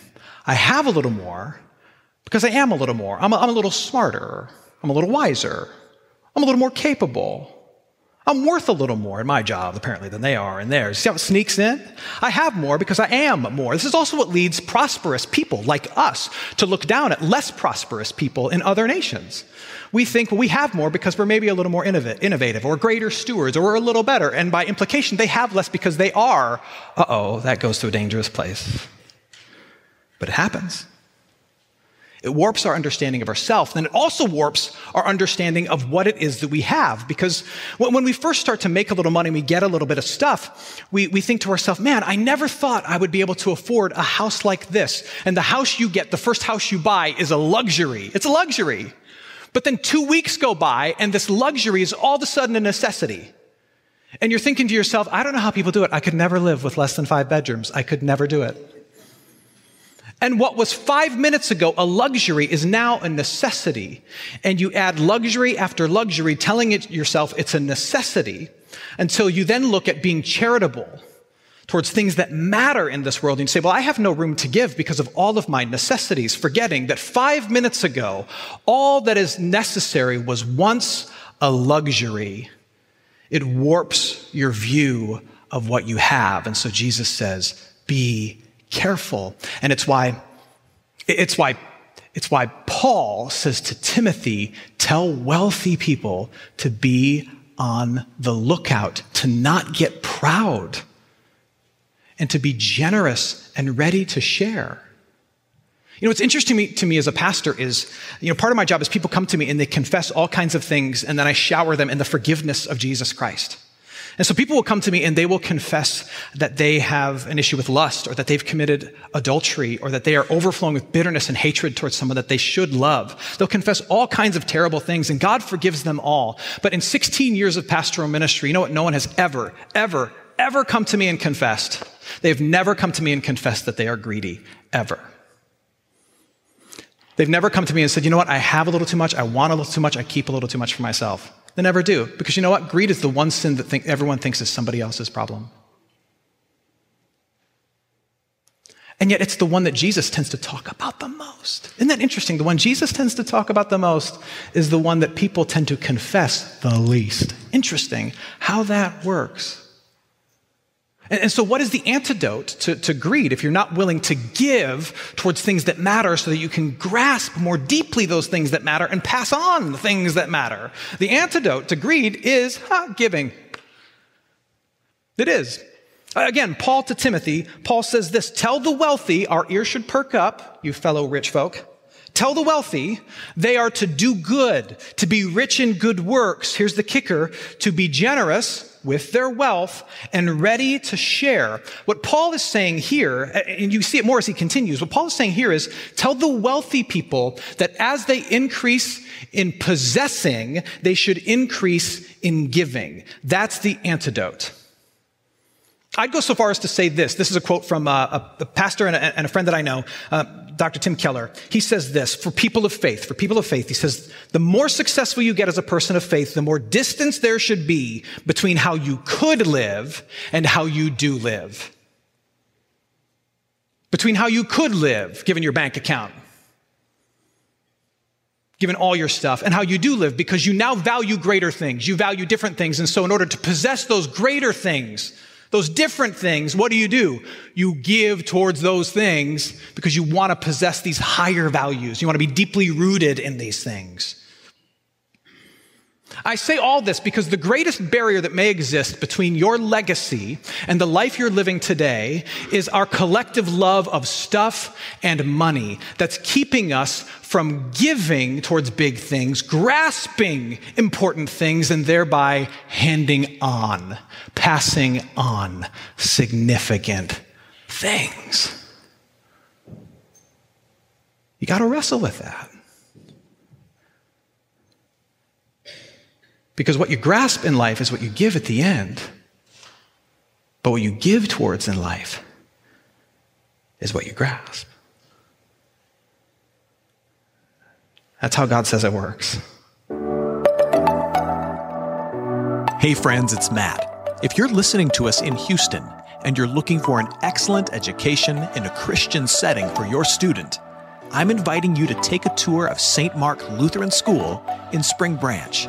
I 0.47 0.55
have 0.55 0.87
a 0.87 0.91
little 0.91 1.11
more 1.11 1.61
because 2.25 2.45
I 2.45 2.51
am 2.51 2.73
a 2.73 2.77
little 2.77 2.95
more. 2.95 3.19
I'm 3.19 3.33
a, 3.33 3.37
I'm 3.37 3.49
a 3.49 3.53
little 3.53 3.71
smarter. 3.71 4.51
I'm 4.83 4.91
a 4.91 4.93
little 4.93 5.11
wiser. 5.11 5.69
I'm 6.37 6.43
a 6.43 6.47
little 6.47 6.59
more 6.59 6.71
capable. 6.71 7.51
I'm 8.27 8.47
worth 8.47 8.69
a 8.69 8.73
little 8.73 8.97
more 8.97 9.21
in 9.21 9.27
my 9.27 9.43
job, 9.43 9.77
apparently, 9.77 10.09
than 10.09 10.23
they 10.23 10.35
are 10.35 10.59
in 10.59 10.71
theirs. 10.71 10.99
See 10.99 11.11
how 11.11 11.15
it 11.15 11.19
sneaks 11.19 11.59
in? 11.59 11.83
I 12.23 12.31
have 12.31 12.57
more 12.57 12.79
because 12.79 12.99
I 12.99 13.09
am 13.09 13.43
more. 13.55 13.75
This 13.75 13.85
is 13.85 13.95
also 13.95 14.17
what 14.17 14.31
leads 14.31 14.61
prosperous 14.61 15.27
people 15.27 15.63
like 15.63 15.97
us 15.97 16.31
to 16.57 16.67
look 16.67 16.87
down 16.87 17.13
at 17.13 17.21
less 17.21 17.51
prosperous 17.51 18.13
people 18.13 18.49
in 18.49 18.63
other 18.63 18.89
nations. 18.89 19.45
We 19.95 20.05
think 20.05 20.33
well, 20.33 20.41
we 20.41 20.49
have 20.49 20.75
more 20.75 20.91
because 20.91 21.17
we're 21.17 21.25
maybe 21.25 21.47
a 21.47 21.55
little 21.55 21.71
more 21.71 21.85
innovative 21.85 22.67
or 22.67 22.77
greater 22.77 23.11
stewards 23.11 23.57
or 23.57 23.63
we're 23.63 23.77
a 23.77 23.81
little 23.81 24.03
better. 24.03 24.29
And 24.29 24.51
by 24.51 24.65
implication, 24.65 25.19
they 25.19 25.29
have 25.29 25.55
less 25.55 25.69
because 25.69 25.99
they 25.99 26.11
are. 26.13 26.61
Uh 26.97 27.05
oh, 27.09 27.41
that 27.41 27.61
goes 27.61 27.79
to 27.79 27.87
a 27.87 27.93
dangerous 27.93 28.29
place. 28.29 28.89
But 30.19 30.31
it 30.31 30.33
happens. 30.33 30.87
It 32.25 32.35
warps 32.35 32.67
our 32.67 32.75
understanding 32.75 33.23
of 33.23 33.29
ourselves. 33.29 33.77
And 33.77 33.87
it 33.87 33.95
also 33.95 34.27
warps 34.27 34.77
our 34.97 35.07
understanding 35.07 35.69
of 35.69 35.89
what 35.93 36.09
it 36.09 36.17
is 36.17 36.41
that 36.41 36.49
we 36.49 36.63
have. 36.63 37.07
Because 37.07 37.43
when 37.79 38.03
we 38.03 38.13
first 38.13 38.41
start 38.41 38.63
to 38.63 38.69
make 38.69 38.91
a 38.91 38.95
little 38.95 39.13
money 39.13 39.29
and 39.29 39.35
we 39.35 39.43
get 39.43 39.63
a 39.63 39.69
little 39.69 39.87
bit 39.87 39.99
of 39.99 40.05
stuff, 40.05 40.83
we, 40.91 41.07
we 41.07 41.21
think 41.21 41.43
to 41.43 41.51
ourselves, 41.51 41.79
man, 41.79 42.03
I 42.05 42.17
never 42.17 42.49
thought 42.49 42.85
I 42.85 42.97
would 42.97 43.13
be 43.13 43.21
able 43.21 43.37
to 43.37 43.53
afford 43.53 43.93
a 43.93 44.03
house 44.03 44.45
like 44.45 44.67
this. 44.69 45.09
And 45.25 45.37
the 45.37 45.43
house 45.43 45.79
you 45.79 45.89
get, 45.89 46.11
the 46.11 46.17
first 46.17 46.43
house 46.43 46.73
you 46.73 46.81
buy, 46.81 47.15
is 47.17 47.31
a 47.31 47.37
luxury. 47.37 48.11
It's 48.13 48.27
a 48.27 48.31
luxury. 48.31 48.93
But 49.55 49.65
then 49.65 49.79
two 49.79 50.07
weeks 50.07 50.37
go 50.37 50.55
by 50.55 50.95
and 50.99 51.15
this 51.15 51.31
luxury 51.31 51.81
is 51.81 51.95
all 51.95 52.17
of 52.17 52.23
a 52.23 52.27
sudden 52.27 52.57
a 52.57 52.61
necessity. 52.61 53.33
And 54.21 54.31
you're 54.31 54.41
thinking 54.41 54.69
to 54.69 54.75
yourself, 54.75 55.09
I 55.11 55.23
don't 55.23 55.33
know 55.33 55.39
how 55.39 55.53
people 55.53 55.73
do 55.73 55.85
it. 55.85 55.91
I 55.93 56.01
could 56.01 56.13
never 56.13 56.39
live 56.39 56.63
with 56.63 56.77
less 56.77 56.97
than 56.97 57.07
five 57.07 57.29
bedrooms. 57.29 57.71
I 57.71 57.83
could 57.83 58.03
never 58.03 58.27
do 58.27 58.43
it. 58.43 58.57
And 60.21 60.39
what 60.41 60.57
was 60.57 60.73
five 60.73 61.19
minutes 61.19 61.51
ago 61.51 61.73
a 61.79 61.85
luxury 61.85 62.51
is 62.51 62.67
now 62.67 62.99
a 63.01 63.09
necessity. 63.09 64.03
And 64.43 64.61
you 64.61 64.73
add 64.73 64.99
luxury 64.99 65.57
after 65.57 65.87
luxury, 65.89 66.35
telling 66.35 66.73
it 66.73 66.91
yourself 66.91 67.33
it's 67.39 67.55
a 67.55 67.61
necessity 67.61 68.49
until 68.99 69.31
you 69.31 69.45
then 69.45 69.69
look 69.69 69.89
at 69.89 70.03
being 70.03 70.23
charitable 70.23 70.89
towards 71.67 71.91
things 71.91 72.17
that 72.17 72.31
matter 72.31 72.89
in 72.89 73.03
this 73.03 73.23
world. 73.23 73.39
And 73.39 73.45
you 73.45 73.51
say, 73.53 73.61
well, 73.61 73.73
I 73.73 73.81
have 73.81 73.99
no 73.99 74.13
room 74.13 74.37
to 74.37 74.49
give 74.49 74.77
because 74.77 75.01
of 75.01 75.09
all 75.15 75.39
of 75.39 75.49
my 75.49 75.65
necessities, 75.65 76.35
forgetting 76.35 76.89
that 76.89 76.99
five 76.99 77.51
minutes 77.51 77.85
ago, 77.85 78.27
all 78.67 79.01
that 79.03 79.17
is 79.17 79.39
necessary 79.39 80.19
was 80.19 80.45
once 80.45 81.11
a 81.41 81.51
luxury. 81.51 82.51
It 83.31 83.45
warps 83.45 84.29
your 84.33 84.51
view 84.51 85.23
of 85.51 85.69
what 85.69 85.87
you 85.87 85.97
have. 85.97 86.47
And 86.47 86.57
so 86.57 86.69
Jesus 86.69 87.09
says, 87.09 87.73
be 87.87 88.43
careful. 88.71 89.35
And 89.63 89.73
it's 89.73 89.87
why, 89.87 90.21
it's 91.07 91.39
why, 91.39 91.57
it's 92.15 92.31
why 92.31 92.47
Paul 92.67 93.31
says 93.31 93.61
to 93.63 93.81
Timothy, 93.81 94.53
tell 94.79 95.11
wealthy 95.13 95.77
people 95.77 96.31
to 96.59 96.71
be 96.71 97.29
on 97.57 98.05
the 98.19 98.33
lookout, 98.33 99.03
to 99.15 99.27
not 99.29 99.73
get 99.73 100.03
proud, 100.03 100.81
and 102.19 102.31
to 102.31 102.39
be 102.39 102.55
generous 102.57 103.53
and 103.57 103.77
ready 103.79 104.05
to 104.07 104.21
share. 104.21 104.81
You 106.01 106.07
know, 106.07 106.11
what's 106.11 106.21
interesting 106.21 106.57
to 106.57 106.63
me, 106.63 106.73
to 106.73 106.87
me, 106.87 106.99
as 106.99 107.07
a 107.07 107.13
pastor 107.13 107.59
is, 107.59 107.93
you 108.21 108.29
know, 108.29 108.35
part 108.35 108.53
of 108.53 108.57
my 108.57 108.65
job 108.65 108.83
is 108.83 108.89
people 108.89 109.09
come 109.09 109.27
to 109.27 109.39
me 109.39 109.49
and 109.49 109.61
they 109.61 109.67
confess 109.67 110.11
all 110.11 110.27
kinds 110.27 110.55
of 110.55 110.65
things, 110.65 111.05
and 111.05 111.19
then 111.19 111.27
I 111.27 111.33
shower 111.33 111.77
them 111.77 111.89
in 111.89 111.99
the 111.99 112.05
forgiveness 112.05 112.67
of 112.67 112.79
Jesus 112.79 113.13
Christ. 113.13 113.59
And 114.17 114.27
so 114.27 114.35
people 114.35 114.55
will 114.55 114.63
come 114.63 114.81
to 114.83 114.93
me 114.93 115.03
and 115.03 115.17
they 115.17 115.27
will 115.27 115.41
confess 115.41 116.09
that 116.37 116.57
they 116.57 116.79
have 116.79 117.27
an 117.27 117.39
issue 117.39 117.57
with 117.57 117.69
lust 117.69 118.07
or 118.07 118.15
that 118.15 118.29
they've 118.29 118.45
committed 118.45 118.95
adultery 119.13 119.79
or 119.79 119.91
that 119.91 120.05
they 120.05 120.15
are 120.15 120.27
overflowing 120.31 120.75
with 120.75 120.93
bitterness 120.93 121.29
and 121.29 121.37
hatred 121.37 121.77
towards 121.77 121.97
someone 121.97 122.15
that 122.15 122.29
they 122.29 122.37
should 122.37 122.73
love. 122.73 123.37
They'll 123.39 123.49
confess 123.49 123.81
all 123.83 124.07
kinds 124.07 124.37
of 124.37 124.47
terrible 124.47 124.79
things 124.79 125.11
and 125.11 125.19
God 125.19 125.43
forgives 125.43 125.83
them 125.83 125.99
all. 125.99 126.39
But 126.63 126.73
in 126.73 126.81
16 126.81 127.35
years 127.35 127.57
of 127.57 127.67
pastoral 127.67 128.07
ministry, 128.07 128.49
you 128.49 128.53
know 128.53 128.61
what? 128.61 128.71
No 128.71 128.85
one 128.85 128.93
has 128.93 129.13
ever, 129.19 129.53
ever, 129.75 130.13
ever 130.39 130.65
come 130.65 130.85
to 130.87 130.97
me 130.97 131.09
and 131.09 131.19
confessed. 131.19 131.83
They've 132.23 132.41
never 132.41 132.75
come 132.75 132.93
to 132.93 133.03
me 133.03 133.13
and 133.13 133.23
confessed 133.23 133.67
that 133.67 133.77
they 133.77 133.89
are 133.89 133.97
greedy, 133.97 134.41
ever. 134.73 135.01
They've 137.17 137.29
never 137.29 137.51
come 137.51 137.65
to 137.65 137.75
me 137.75 137.83
and 137.83 137.91
said, 137.91 138.05
you 138.05 138.11
know 138.11 138.17
what, 138.17 138.29
I 138.29 138.39
have 138.39 138.67
a 138.67 138.71
little 138.71 138.87
too 138.87 138.97
much, 138.97 139.15
I 139.15 139.23
want 139.23 139.53
a 139.53 139.57
little 139.57 139.73
too 139.73 139.81
much, 139.81 139.97
I 139.97 140.03
keep 140.03 140.29
a 140.29 140.33
little 140.33 140.49
too 140.49 140.59
much 140.59 140.75
for 140.75 140.83
myself. 140.83 141.33
They 141.55 141.63
never 141.63 141.83
do. 141.83 142.07
Because 142.19 142.37
you 142.37 142.43
know 142.43 142.51
what? 142.51 142.69
Greed 142.69 142.91
is 142.91 143.01
the 143.01 143.09
one 143.09 143.31
sin 143.31 143.57
that 143.57 143.65
think, 143.65 143.87
everyone 143.87 144.19
thinks 144.19 144.41
is 144.41 144.49
somebody 144.49 144.81
else's 144.81 145.09
problem. 145.09 145.51
And 149.01 149.11
yet 149.11 149.21
it's 149.21 149.37
the 149.37 149.47
one 149.47 149.65
that 149.65 149.75
Jesus 149.75 150.09
tends 150.09 150.31
to 150.31 150.37
talk 150.37 150.71
about 150.71 151.01
the 151.01 151.09
most. 151.09 151.73
Isn't 151.77 151.89
that 151.89 152.01
interesting? 152.01 152.39
The 152.39 152.45
one 152.45 152.59
Jesus 152.59 152.93
tends 152.93 153.15
to 153.17 153.25
talk 153.25 153.51
about 153.51 153.69
the 153.69 153.79
most 153.79 154.19
is 154.55 154.71
the 154.71 154.79
one 154.79 155.01
that 155.01 155.15
people 155.15 155.45
tend 155.45 155.69
to 155.69 155.77
confess 155.77 156.59
the 156.61 156.79
least. 156.79 157.35
Interesting 157.53 158.13
how 158.39 158.63
that 158.65 159.05
works. 159.05 159.64
And, 161.11 161.23
and 161.23 161.33
so, 161.33 161.43
what 161.43 161.61
is 161.61 161.71
the 161.71 161.87
antidote 161.87 162.49
to, 162.61 162.77
to 162.77 162.95
greed 162.95 163.33
if 163.33 163.43
you're 163.43 163.53
not 163.53 163.75
willing 163.75 164.01
to 164.01 164.15
give 164.15 165.15
towards 165.17 165.41
things 165.41 165.65
that 165.65 165.79
matter 165.79 166.17
so 166.17 166.31
that 166.31 166.39
you 166.39 166.49
can 166.49 166.73
grasp 166.73 167.37
more 167.37 167.59
deeply 167.59 168.07
those 168.07 168.27
things 168.27 168.53
that 168.53 168.63
matter 168.63 168.85
and 168.85 169.03
pass 169.03 169.33
on 169.33 169.73
the 169.73 169.79
things 169.79 170.15
that 170.15 170.31
matter? 170.31 170.71
The 170.99 171.11
antidote 171.11 171.69
to 171.69 171.77
greed 171.77 172.17
is 172.17 172.57
huh, 172.57 172.95
giving. 172.97 173.33
It 175.19 175.29
is. 175.29 175.63
Uh, 176.17 176.27
again, 176.27 176.55
Paul 176.55 176.83
to 176.85 176.95
Timothy, 176.95 177.47
Paul 177.65 177.83
says 177.83 178.11
this 178.11 178.31
Tell 178.31 178.61
the 178.61 178.71
wealthy, 178.71 179.27
our 179.27 179.47
ears 179.51 179.69
should 179.69 179.89
perk 179.89 180.15
up, 180.15 180.61
you 180.63 180.73
fellow 180.73 181.07
rich 181.07 181.31
folk. 181.31 181.71
Tell 182.15 182.35
the 182.35 182.43
wealthy 182.43 183.01
they 183.37 183.57
are 183.57 183.71
to 183.71 183.89
do 183.89 184.15
good, 184.15 184.77
to 184.97 185.07
be 185.07 185.25
rich 185.25 185.59
in 185.59 185.75
good 185.75 185.99
works. 185.99 186.55
Here's 186.55 186.75
the 186.75 186.85
kicker 186.85 187.33
to 187.59 187.73
be 187.73 187.89
generous 187.89 188.71
with 188.85 189.13
their 189.13 189.29
wealth 189.29 189.83
and 190.13 190.41
ready 190.41 190.79
to 190.79 190.97
share. 190.97 191.61
What 191.87 192.03
Paul 192.03 192.33
is 192.35 192.43
saying 192.43 192.79
here, 192.79 193.25
and 193.49 193.73
you 193.73 193.83
see 193.83 193.99
it 193.99 194.05
more 194.05 194.19
as 194.19 194.27
he 194.27 194.35
continues, 194.35 194.81
what 194.81 194.91
Paul 194.91 195.07
is 195.07 195.15
saying 195.15 195.33
here 195.33 195.53
is 195.53 195.73
tell 195.97 196.15
the 196.15 196.29
wealthy 196.29 196.83
people 196.83 197.39
that 197.59 197.75
as 197.79 198.07
they 198.07 198.19
increase 198.31 199.05
in 199.33 199.53
possessing, 199.53 200.63
they 200.83 200.95
should 200.95 201.19
increase 201.19 202.15
in 202.21 202.49
giving. 202.49 203.05
That's 203.23 203.59
the 203.61 203.79
antidote. 203.85 204.53
I'd 205.97 206.13
go 206.13 206.21
so 206.21 206.35
far 206.35 206.51
as 206.51 206.59
to 206.61 206.69
say 206.69 206.89
this. 206.89 207.15
This 207.15 207.31
is 207.31 207.37
a 207.37 207.41
quote 207.41 207.65
from 207.65 207.87
uh, 207.87 207.93
a, 207.93 208.31
a 208.41 208.47
pastor 208.47 208.87
and 208.87 208.97
a, 208.97 209.17
and 209.17 209.27
a, 209.27 209.29
friend 209.29 209.47
that 209.47 209.55
I 209.55 209.63
know, 209.63 209.85
uh, 210.11 210.25
Dr. 210.57 210.81
Tim 210.81 210.97
Keller. 210.97 211.31
He 211.51 211.61
says 211.61 211.93
this 211.93 212.15
for 212.15 212.31
people 212.31 212.67
of 212.67 212.73
faith, 212.73 213.05
for 213.05 213.15
people 213.15 213.39
of 213.39 213.47
faith, 213.47 213.69
he 213.69 213.75
says, 213.75 214.13
the 214.33 214.41
more 214.41 214.69
successful 214.69 215.23
you 215.23 215.35
get 215.35 215.49
as 215.49 215.59
a 215.59 215.63
person 215.63 215.95
of 215.95 216.05
faith, 216.05 216.35
the 216.35 216.43
more 216.43 216.59
distance 216.59 217.21
there 217.21 217.39
should 217.39 217.67
be 217.67 218.05
between 218.27 218.57
how 218.57 218.75
you 218.75 219.01
could 219.05 219.47
live 219.47 220.03
and 220.33 220.45
how 220.45 220.65
you 220.65 220.91
do 220.91 221.17
live. 221.19 221.71
Between 223.91 224.17
how 224.17 224.27
you 224.27 224.43
could 224.43 224.75
live, 224.75 225.25
given 225.25 225.45
your 225.45 225.53
bank 225.53 225.77
account, 225.77 226.13
given 228.59 228.75
all 228.75 228.97
your 228.97 229.09
stuff, 229.09 229.43
and 229.43 229.55
how 229.55 229.63
you 229.63 229.79
do 229.79 229.95
live, 229.95 230.17
because 230.17 230.45
you 230.45 230.53
now 230.53 230.75
value 230.75 231.17
greater 231.17 231.53
things. 231.53 231.87
You 231.87 231.95
value 231.95 232.27
different 232.27 232.57
things. 232.57 232.81
And 232.81 232.89
so, 232.89 233.05
in 233.05 233.13
order 233.13 233.27
to 233.27 233.39
possess 233.39 233.85
those 233.85 234.09
greater 234.09 234.53
things, 234.53 235.13
those 235.55 235.69
different 235.69 236.17
things, 236.17 236.57
what 236.57 236.73
do 236.73 236.77
you 236.77 236.89
do? 236.89 237.23
You 237.55 237.77
give 237.77 238.25
towards 238.25 238.61
those 238.61 238.91
things 238.91 239.57
because 239.77 239.95
you 239.95 240.03
want 240.03 240.31
to 240.31 240.37
possess 240.37 240.83
these 240.83 240.99
higher 240.99 241.49
values. 241.49 242.03
You 242.03 242.09
want 242.09 242.17
to 242.17 242.27
be 242.27 242.27
deeply 242.27 242.73
rooted 242.73 243.21
in 243.21 243.39
these 243.39 243.63
things. 243.63 244.17
I 246.25 246.35
say 246.35 246.59
all 246.59 246.81
this 246.81 247.01
because 247.01 247.29
the 247.29 247.37
greatest 247.37 247.91
barrier 247.91 248.21
that 248.21 248.33
may 248.33 248.51
exist 248.51 249.01
between 249.01 249.35
your 249.35 249.59
legacy 249.59 250.39
and 250.67 250.81
the 250.81 250.87
life 250.87 251.19
you're 251.19 251.31
living 251.31 251.61
today 251.61 252.25
is 252.53 252.69
our 252.69 252.87
collective 252.87 253.53
love 253.53 253.89
of 253.89 254.07
stuff 254.07 254.79
and 255.03 255.25
money 255.25 255.79
that's 255.99 256.19
keeping 256.19 256.73
us 256.73 257.03
from 257.03 257.71
giving 257.73 258.41
towards 258.41 258.71
big 258.71 258.97
things, 258.97 259.43
grasping 259.43 260.59
important 260.77 261.29
things, 261.29 261.71
and 261.71 261.87
thereby 261.87 262.49
handing 262.69 263.39
on, 263.41 263.99
passing 264.35 265.01
on 265.17 265.67
significant 265.97 267.21
things. 267.69 268.61
You 271.39 271.47
got 271.47 271.59
to 271.59 271.67
wrestle 271.67 271.99
with 271.99 272.21
that. 272.21 272.54
Because 276.57 276.79
what 276.79 276.91
you 276.91 276.97
grasp 276.97 277.45
in 277.45 277.57
life 277.57 277.81
is 277.81 277.91
what 277.91 278.01
you 278.03 278.09
give 278.09 278.37
at 278.37 278.45
the 278.45 278.63
end. 278.63 279.03
But 280.63 280.71
what 280.71 280.83
you 280.83 280.93
give 280.93 281.29
towards 281.29 281.69
in 281.69 281.81
life 281.81 282.25
is 283.81 283.93
what 283.93 284.07
you 284.07 284.13
grasp. 284.13 284.67
That's 288.23 288.37
how 288.37 288.47
God 288.47 288.67
says 288.67 288.85
it 288.85 288.93
works. 288.93 289.39
Hey, 292.81 292.95
friends, 292.95 293.33
it's 293.33 293.51
Matt. 293.51 294.19
If 294.23 294.39
you're 294.39 294.49
listening 294.49 294.89
to 294.91 295.09
us 295.09 295.21
in 295.21 295.37
Houston 295.37 295.85
and 296.25 296.39
you're 296.39 296.47
looking 296.47 296.79
for 296.81 297.01
an 297.01 297.09
excellent 297.23 297.73
education 297.75 298.39
in 298.57 298.65
a 298.65 298.71
Christian 298.71 299.27
setting 299.27 299.69
for 299.71 299.85
your 299.87 300.05
student, 300.05 300.59
I'm 301.11 301.31
inviting 301.31 301.77
you 301.77 301.87
to 301.87 301.95
take 302.01 302.25
a 302.25 302.35
tour 302.35 302.67
of 302.67 302.81
St. 302.81 303.17
Mark 303.17 303.47
Lutheran 303.51 303.91
School 303.91 304.43
in 304.73 304.83
Spring 304.83 305.17
Branch. 305.17 305.69